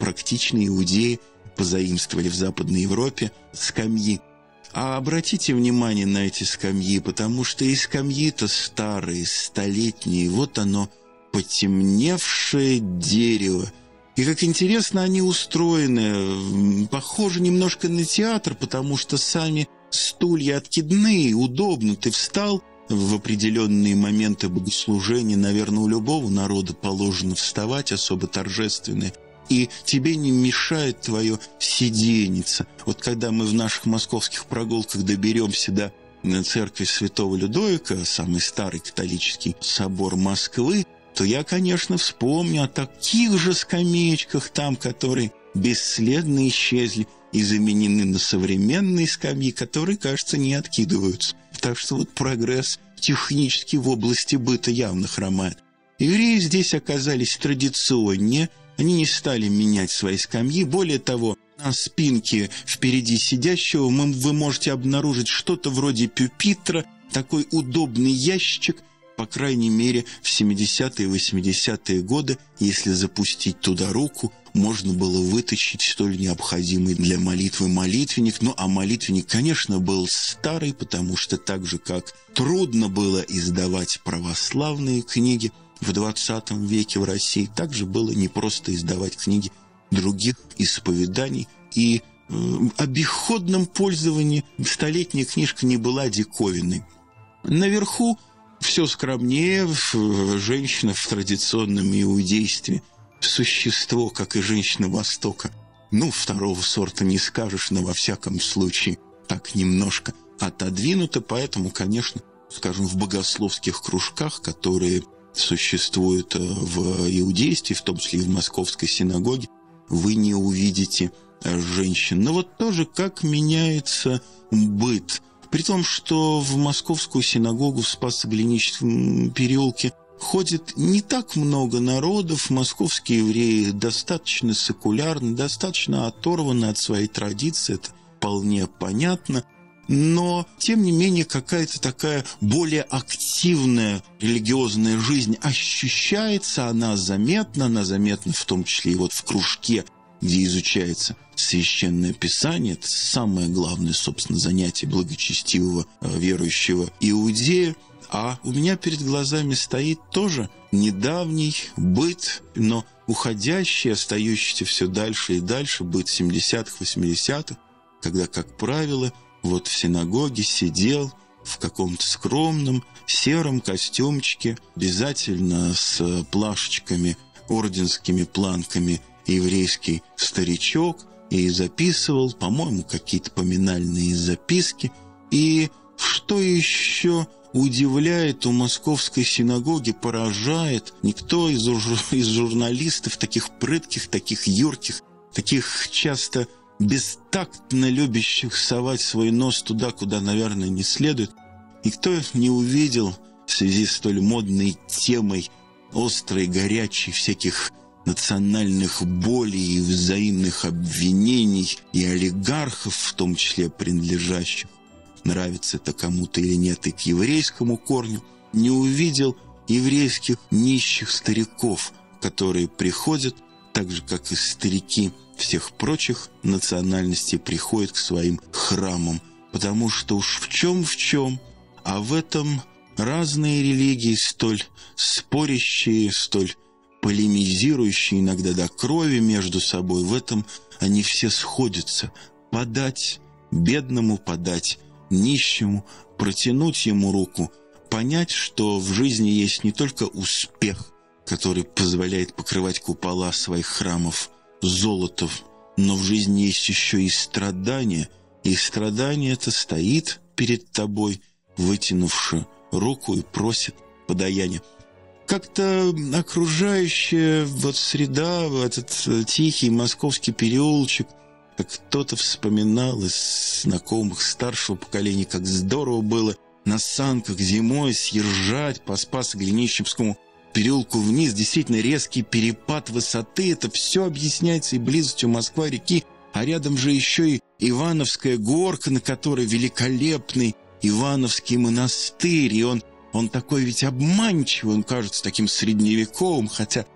практичные 0.00 0.66
иудеи 0.66 1.20
позаимствовали 1.56 2.28
в 2.28 2.34
Западной 2.34 2.82
Европе 2.82 3.30
скамьи. 3.52 4.20
А 4.74 4.96
обратите 4.96 5.54
внимание 5.54 6.06
на 6.06 6.26
эти 6.26 6.42
скамьи, 6.42 6.98
потому 6.98 7.44
что 7.44 7.64
и 7.64 7.74
скамьи-то 7.76 8.48
старые, 8.48 9.24
столетние. 9.26 10.28
Вот 10.28 10.58
оно, 10.58 10.90
потемневшее 11.32 12.80
дерево. 12.80 13.70
И 14.16 14.24
как 14.24 14.42
интересно 14.42 15.02
они 15.02 15.22
устроены. 15.22 16.88
Похоже 16.88 17.40
немножко 17.40 17.88
на 17.88 18.04
театр, 18.04 18.56
потому 18.56 18.96
что 18.96 19.18
сами 19.18 19.68
стулья 19.90 20.56
откидные, 20.56 21.34
удобно. 21.34 21.94
Ты 21.94 22.10
встал, 22.10 22.62
в 22.96 23.14
определенные 23.14 23.96
моменты 23.96 24.48
богослужения, 24.48 25.36
наверное, 25.36 25.80
у 25.80 25.88
любого 25.88 26.28
народа 26.28 26.74
положено 26.74 27.34
вставать 27.34 27.92
особо 27.92 28.26
торжественные, 28.26 29.12
и 29.48 29.68
тебе 29.84 30.16
не 30.16 30.30
мешает 30.30 31.00
твое 31.00 31.38
сиденьице. 31.58 32.66
Вот 32.86 33.02
когда 33.02 33.30
мы 33.30 33.44
в 33.44 33.54
наших 33.54 33.86
московских 33.86 34.46
прогулках 34.46 35.02
доберемся 35.02 35.72
до 35.72 35.92
церкви 36.44 36.84
святого 36.84 37.36
Людовика, 37.36 37.96
самый 38.04 38.40
старый 38.40 38.80
католический 38.80 39.56
собор 39.60 40.16
Москвы, 40.16 40.86
то 41.14 41.24
я, 41.24 41.44
конечно, 41.44 41.98
вспомню 41.98 42.64
о 42.64 42.68
таких 42.68 43.38
же 43.38 43.52
скамеечках 43.52 44.48
там, 44.50 44.76
которые 44.76 45.32
бесследно 45.54 46.48
исчезли 46.48 47.06
и 47.32 47.42
заменены 47.42 48.04
на 48.04 48.18
современные 48.18 49.06
скамьи, 49.06 49.52
которые, 49.52 49.98
кажется, 49.98 50.38
не 50.38 50.54
откидываются. 50.54 51.36
Так 51.62 51.78
что 51.78 51.94
вот 51.94 52.10
прогресс 52.10 52.80
технически 52.98 53.76
в 53.76 53.88
области 53.88 54.34
быта 54.34 54.72
явно 54.72 55.06
хромает. 55.06 55.58
Евреи 56.00 56.38
здесь 56.40 56.74
оказались 56.74 57.36
традиционнее, 57.36 58.50
они 58.76 58.94
не 58.94 59.06
стали 59.06 59.46
менять 59.46 59.92
свои 59.92 60.16
скамьи. 60.16 60.64
Более 60.64 60.98
того, 60.98 61.38
на 61.64 61.72
спинке 61.72 62.50
впереди 62.66 63.16
сидящего 63.16 63.84
вы 63.86 64.32
можете 64.32 64.72
обнаружить 64.72 65.28
что-то 65.28 65.70
вроде 65.70 66.08
пюпитра, 66.08 66.84
такой 67.12 67.46
удобный 67.52 68.12
ящичек– 68.12 68.78
по 69.16 69.26
крайней 69.26 69.70
мере, 69.70 70.04
в 70.20 70.26
70-е 70.26 71.06
и 71.06 71.08
80-е 71.08 72.02
годы, 72.02 72.38
если 72.58 72.90
запустить 72.90 73.60
туда 73.60 73.92
руку, 73.92 74.32
можно 74.54 74.92
было 74.92 75.20
вытащить 75.20 75.82
столь 75.82 76.18
необходимый 76.18 76.94
для 76.94 77.18
молитвы 77.18 77.68
молитвенник. 77.68 78.42
Ну, 78.42 78.54
а 78.56 78.68
молитвенник, 78.68 79.26
конечно, 79.26 79.78
был 79.78 80.06
старый, 80.08 80.74
потому 80.74 81.16
что 81.16 81.38
так 81.38 81.64
же, 81.64 81.78
как 81.78 82.12
трудно 82.34 82.88
было 82.88 83.20
издавать 83.20 84.00
православные 84.04 85.02
книги 85.02 85.52
в 85.80 85.92
20 85.92 86.50
веке 86.50 87.00
в 87.00 87.04
России, 87.04 87.48
также 87.54 87.86
было 87.86 88.10
не 88.10 88.28
просто 88.28 88.74
издавать 88.74 89.16
книги 89.16 89.50
других 89.90 90.36
исповеданий. 90.58 91.48
И 91.74 92.02
э, 92.28 92.58
обиходном 92.76 93.66
пользовании 93.66 94.44
столетняя 94.64 95.24
книжка 95.24 95.64
не 95.64 95.78
была 95.78 96.08
диковиной. 96.08 96.84
Наверху 97.42 98.18
все 98.60 98.86
скромнее, 98.86 99.66
женщина 100.38 100.94
в 100.94 101.06
традиционном 101.06 101.90
иудействе, 102.00 102.82
существо, 103.24 104.10
как 104.10 104.36
и 104.36 104.42
женщина 104.42 104.88
Востока. 104.88 105.50
Ну, 105.90 106.10
второго 106.10 106.60
сорта 106.60 107.04
не 107.04 107.18
скажешь, 107.18 107.70
но 107.70 107.82
во 107.82 107.92
всяком 107.92 108.40
случае 108.40 108.98
так 109.28 109.54
немножко 109.54 110.14
отодвинуто, 110.40 111.20
поэтому, 111.20 111.70
конечно, 111.70 112.22
скажем, 112.48 112.86
в 112.86 112.96
богословских 112.96 113.80
кружках, 113.82 114.40
которые 114.42 115.02
существуют 115.34 116.34
э, 116.34 116.38
в 116.38 117.08
иудействе, 117.08 117.76
в 117.76 117.82
том 117.82 117.96
числе 117.96 118.20
и 118.20 118.22
в 118.22 118.28
московской 118.28 118.88
синагоге, 118.88 119.48
вы 119.88 120.14
не 120.14 120.34
увидите 120.34 121.12
э, 121.42 121.58
женщин. 121.58 122.20
Но 122.22 122.32
вот 122.32 122.56
тоже 122.56 122.86
как 122.86 123.22
меняется 123.22 124.22
быт– 124.50 125.22
при 125.52 125.62
том, 125.62 125.84
что 125.84 126.40
в 126.40 126.56
московскую 126.56 127.22
синагогу 127.22 127.82
в 127.82 127.88
Спасо-Глиническом 127.88 129.30
переулке 129.32 129.92
ходит 130.22 130.76
не 130.76 131.00
так 131.00 131.36
много 131.36 131.80
народов, 131.80 132.48
московские 132.48 133.18
евреи 133.18 133.70
достаточно 133.70 134.54
секулярны, 134.54 135.36
достаточно 135.36 136.06
оторваны 136.06 136.66
от 136.66 136.78
своей 136.78 137.08
традиции, 137.08 137.74
это 137.74 137.90
вполне 138.16 138.66
понятно. 138.66 139.44
Но, 139.88 140.46
тем 140.58 140.82
не 140.82 140.92
менее, 140.92 141.24
какая-то 141.24 141.80
такая 141.80 142.24
более 142.40 142.82
активная 142.82 144.02
религиозная 144.20 144.98
жизнь 144.98 145.36
ощущается, 145.42 146.68
она 146.68 146.96
заметна, 146.96 147.66
она 147.66 147.84
заметна 147.84 148.32
в 148.32 148.44
том 148.44 148.64
числе 148.64 148.92
и 148.92 148.96
вот 148.96 149.12
в 149.12 149.24
кружке 149.24 149.84
где 150.22 150.44
изучается 150.44 151.16
священное 151.34 152.12
писание. 152.12 152.74
Это 152.74 152.88
самое 152.88 153.48
главное, 153.48 153.92
собственно, 153.92 154.38
занятие 154.38 154.86
благочестивого 154.86 155.84
э, 156.00 156.18
верующего 156.18 156.88
иудея. 157.00 157.74
А 158.12 158.38
у 158.44 158.52
меня 158.52 158.76
перед 158.76 159.02
глазами 159.02 159.54
стоит 159.54 159.98
тоже 160.10 160.50
недавний 160.70 161.56
быт, 161.76 162.42
но 162.54 162.84
уходящий, 163.06 163.92
остающийся 163.92 164.64
все 164.64 164.86
дальше 164.86 165.36
и 165.36 165.40
дальше 165.40 165.82
быт 165.82 166.08
70-х, 166.08 166.76
80-х, 166.78 167.56
когда, 168.02 168.26
как 168.26 168.56
правило, 168.58 169.12
вот 169.42 169.66
в 169.66 169.74
синагоге 169.74 170.42
сидел 170.42 171.12
в 171.42 171.58
каком-то 171.58 172.06
скромном 172.06 172.84
сером 173.06 173.60
костюмчике, 173.60 174.58
обязательно 174.76 175.74
с 175.74 176.24
плашечками, 176.30 177.16
орденскими 177.48 178.24
планками– 178.24 179.00
еврейский 179.26 180.02
старичок 180.16 181.06
и 181.30 181.48
записывал, 181.48 182.32
по-моему, 182.32 182.82
какие-то 182.82 183.30
поминальные 183.30 184.14
записки. 184.14 184.92
И 185.30 185.70
что 185.96 186.40
еще 186.40 187.26
удивляет 187.52 188.46
у 188.46 188.52
московской 188.52 189.24
синагоги, 189.24 189.92
поражает, 189.92 190.94
никто 191.02 191.48
из, 191.48 191.66
из 192.12 192.26
журналистов, 192.26 193.16
таких 193.16 193.50
прытких, 193.58 194.08
таких 194.08 194.46
юрких, 194.46 195.02
таких 195.32 195.88
часто 195.90 196.46
бестактно 196.78 197.88
любящих 197.88 198.56
совать 198.56 199.00
свой 199.00 199.30
нос 199.30 199.62
туда, 199.62 199.90
куда, 199.92 200.20
наверное, 200.20 200.68
не 200.68 200.82
следует, 200.82 201.30
никто 201.84 202.10
не 202.34 202.50
увидел 202.50 203.14
в 203.46 203.52
связи 203.52 203.86
с 203.86 203.96
столь 203.96 204.20
модной 204.20 204.78
темой 204.88 205.50
острой, 205.92 206.46
горячей 206.46 207.12
всяких 207.12 207.70
национальных 208.04 209.02
болей 209.02 209.76
и 209.76 209.80
взаимных 209.80 210.64
обвинений 210.64 211.78
и 211.92 212.04
олигархов, 212.04 212.94
в 212.94 213.12
том 213.14 213.36
числе 213.36 213.70
принадлежащих, 213.70 214.68
нравится 215.24 215.76
это 215.76 215.92
кому-то 215.92 216.40
или 216.40 216.54
нет, 216.54 216.86
и 216.86 216.92
к 216.92 217.00
еврейскому 217.00 217.76
корню, 217.76 218.22
не 218.52 218.70
увидел 218.70 219.36
еврейских 219.68 220.36
нищих 220.50 221.10
стариков, 221.10 221.92
которые 222.20 222.68
приходят, 222.68 223.34
так 223.72 223.90
же, 223.90 224.02
как 224.02 224.30
и 224.30 224.36
старики 224.36 225.12
всех 225.36 225.72
прочих 225.72 226.28
национальностей, 226.42 227.38
приходят 227.38 227.92
к 227.92 227.96
своим 227.96 228.40
храмам, 228.52 229.20
потому 229.52 229.88
что 229.88 230.16
уж 230.16 230.40
в 230.40 230.48
чем 230.48 230.84
в 230.84 230.96
чем, 230.96 231.40
а 231.84 232.00
в 232.00 232.12
этом 232.12 232.62
разные 232.96 233.62
религии, 233.62 234.14
столь 234.14 234.62
спорящие, 234.94 236.12
столь 236.12 236.54
полемизирующие 237.00 238.20
иногда 238.20 238.52
до 238.52 238.68
крови 238.68 239.18
между 239.18 239.60
собой, 239.60 240.04
в 240.04 240.14
этом 240.14 240.46
они 240.78 241.02
все 241.02 241.30
сходятся. 241.30 242.12
Подать 242.50 243.20
бедному, 243.50 244.18
подать 244.18 244.78
нищему, 245.12 245.84
протянуть 246.18 246.86
ему 246.86 247.12
руку, 247.12 247.52
понять, 247.90 248.30
что 248.30 248.78
в 248.78 248.92
жизни 248.92 249.28
есть 249.28 249.64
не 249.64 249.72
только 249.72 250.04
успех, 250.04 250.92
который 251.26 251.64
позволяет 251.64 252.34
покрывать 252.34 252.80
купола 252.80 253.32
своих 253.32 253.66
храмов 253.66 254.30
золотом, 254.60 255.30
но 255.76 255.94
в 255.96 256.02
жизни 256.02 256.42
есть 256.42 256.68
еще 256.68 257.02
и 257.02 257.08
страдания, 257.08 258.08
и 258.44 258.54
страдание 258.54 259.32
это 259.32 259.50
стоит 259.50 260.20
перед 260.36 260.70
тобой, 260.72 261.20
вытянувши 261.56 262.46
руку 262.70 263.14
и 263.14 263.22
просит 263.22 263.74
подаяния. 264.08 264.62
Как-то 265.26 265.94
окружающая 266.14 267.44
вот 267.44 267.76
среда, 267.76 268.44
этот 268.64 268.90
тихий 269.26 269.70
московский 269.70 270.32
переулочек, 270.32 271.06
кто-то 271.56 272.16
вспоминал 272.16 273.02
из 273.02 273.62
знакомых 273.62 274.22
старшего 274.22 274.76
поколения, 274.76 275.24
как 275.24 275.46
здорово 275.46 276.00
было 276.00 276.36
на 276.64 276.78
санках 276.78 277.38
зимой 277.38 277.94
съезжать 277.94 278.82
по 278.82 278.96
Спасо-Глинищевскому 278.96 280.16
переулку 280.52 280.98
вниз. 280.98 281.34
Действительно 281.34 281.76
резкий 281.76 282.22
перепад 282.22 282.90
высоты. 282.90 283.52
Это 283.52 283.70
все 283.70 284.04
объясняется 284.04 284.76
и 284.76 284.78
близостью 284.78 285.28
Москва-реки. 285.28 286.04
А 286.32 286.44
рядом 286.44 286.78
же 286.78 286.92
еще 286.92 287.30
и 287.30 287.40
Ивановская 287.58 288.38
горка, 288.38 288.90
на 288.90 289.00
которой 289.00 289.44
великолепный 289.44 290.56
Ивановский 290.80 291.58
монастырь. 291.58 292.54
И 292.54 292.62
он 292.64 292.82
он 293.12 293.28
такой 293.28 293.62
ведь 293.64 293.84
обманчивый, 293.84 294.74
он 294.74 294.82
кажется 294.82 295.22
таким 295.22 295.46
средневековым, 295.46 296.48
хотя 296.48 296.86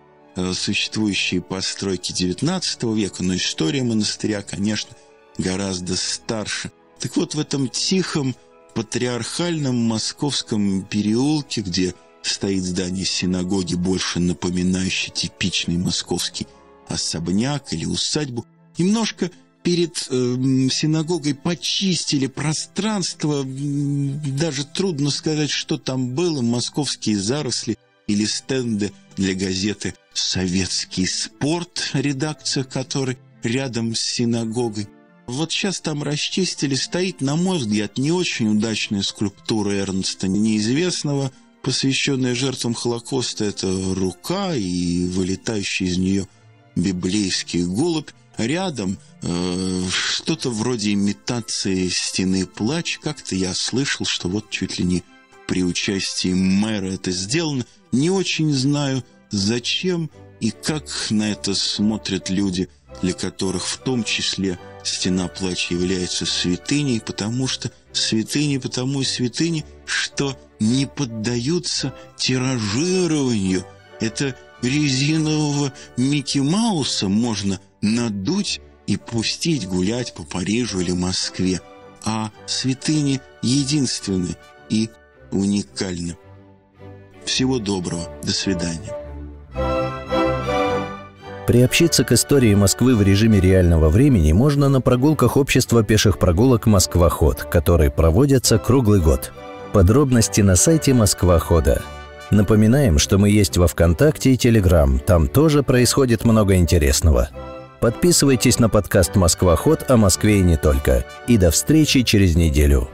существующие 0.55 1.40
постройки 1.40 2.12
XIX 2.12 2.94
века, 2.94 3.22
но 3.22 3.37
история 3.37 3.83
монастыря, 3.83 4.42
конечно, 4.42 4.90
гораздо 5.38 5.96
старше. 5.96 6.70
Так 6.99 7.16
вот, 7.16 7.35
в 7.35 7.38
этом 7.38 7.68
тихом 7.68 8.35
патриархальном 8.75 9.77
московском 9.77 10.83
переулке, 10.85 11.62
где 11.62 11.94
стоит 12.22 12.62
здание 12.62 13.05
синагоги, 13.05 13.75
больше 13.75 14.20
напоминающее 14.20 15.12
типичный 15.12 15.79
московский 15.79 16.46
особняк 16.88 17.72
или 17.72 17.87
усадьбу, 17.87 18.46
немножко 18.77 19.31
перед 19.62 20.07
э, 20.11 20.68
синагогой 20.70 21.35
почистили 21.35 22.27
пространство. 22.27 23.44
Даже 23.44 24.64
трудно 24.64 25.11
сказать, 25.11 25.51
что 25.51 25.79
там 25.79 26.11
было. 26.11 26.40
Московские 26.42 27.18
заросли 27.18 27.77
или 28.07 28.25
стенды 28.27 28.92
для 29.16 29.35
газеты 29.35 29.94
«Советский 30.12 31.07
спорт», 31.07 31.90
редакция 31.94 32.64
которой 32.64 33.18
рядом 33.42 33.94
с 33.94 34.00
синагогой. 34.00 34.88
Вот 35.26 35.50
сейчас 35.50 35.81
там 35.81 36.02
расчистили, 36.02 36.74
стоит, 36.74 37.20
на 37.20 37.35
мой 37.37 37.59
взгляд, 37.59 37.98
не 37.98 38.12
очень 38.12 38.48
удачная 38.48 39.02
скульптура 39.02 39.72
Эрнста 39.72 40.29
неизвестного, 40.29 41.33
посвященная 41.62 42.35
жертвам 42.35 42.74
Холокоста. 42.74 43.44
Это 43.44 43.66
рука 43.94 44.55
и 44.55 45.07
вылетающий 45.07 45.87
из 45.87 45.98
нее 45.98 46.29
библейский 46.76 47.64
голубь. 47.64 48.11
Рядом 48.37 48.98
э, 49.22 49.83
что-то 49.90 50.50
вроде 50.50 50.92
имитации 50.92 51.88
стены 51.88 52.46
плач. 52.46 52.98
Как-то 52.98 53.35
я 53.35 53.55
слышал, 53.55 54.05
что 54.07 54.29
вот 54.29 54.50
чуть 54.50 54.79
ли 54.79 54.85
не 54.85 55.02
при 55.48 55.64
участии 55.64 56.35
мэра 56.35 56.92
это 56.92 57.11
сделано. 57.11 57.64
Не 57.92 58.11
очень 58.11 58.53
знаю, 58.53 59.05
зачем 59.31 60.11
и 60.40 60.51
как 60.51 60.85
на 61.11 61.33
это 61.33 61.55
смотрят 61.55 62.31
люди, 62.31 62.68
для 63.03 63.12
которых 63.12 63.66
в 63.66 63.79
том 63.79 64.05
числе 64.05 64.59
стена 64.85 65.29
плача 65.29 65.75
является 65.75 66.27
святыней, 66.27 67.01
потому 67.01 67.46
что 67.46 67.70
святыни, 67.92 68.59
потому 68.59 69.01
и 69.01 69.05
святыни, 69.05 69.64
что 69.85 70.38
не 70.61 70.87
поддаются 70.87 71.94
тиражированию. 72.16 73.64
Это 74.01 74.37
резинового 74.62 75.72
Микки 75.96 76.38
Мауса 76.38 77.09
можно 77.09 77.61
надуть 77.81 78.61
и 78.87 78.96
пустить 78.96 79.66
гулять 79.66 80.14
по 80.14 80.22
Парижу 80.22 80.81
или 80.81 80.92
Москве. 80.92 81.61
А 82.05 82.31
святыни 82.46 83.20
единственны 83.42 84.37
и 84.70 84.88
уникальны. 85.33 86.16
Всего 87.27 87.59
доброго. 87.59 88.09
До 88.23 88.31
свидания. 88.31 88.95
Приобщиться 91.47 92.05
к 92.05 92.12
истории 92.12 92.55
Москвы 92.55 92.97
в 92.97 93.03
режиме 93.03 93.41
реального 93.41 93.89
времени 93.89 94.33
можно 94.33 94.69
на 94.69 94.81
прогулках 94.81 95.37
общества 95.37 95.83
пеших 95.83 96.19
прогулок 96.19 96.67
«Москва-ход», 96.67 97.43
которые 97.45 97.91
проводятся 97.91 98.59
круглый 98.59 99.01
год. 99.01 99.33
Подробности 99.73 100.41
на 100.41 100.57
сайте 100.57 100.95
«Москва-хода». 100.95 101.83
Напоминаем, 102.31 102.99
что 102.99 103.19
мы 103.19 103.31
есть 103.31 103.57
во 103.57 103.69
ВКонтакте 103.69 104.33
и 104.33 104.37
Телеграм, 104.37 104.99
там 104.99 105.29
тоже 105.29 105.62
происходит 105.62 106.25
много 106.25 106.57
интересного. 106.57 107.29
Подписывайтесь 107.81 108.59
на 108.59 108.69
подкаст 108.69 109.15
«Москва-ход» 109.17 109.89
о 109.89 109.97
Москве 109.97 110.41
и 110.41 110.43
не 110.43 110.57
только. 110.57 111.05
И 111.29 111.39
до 111.39 111.51
встречи 111.51 112.03
через 112.03 112.35
неделю. 112.35 112.89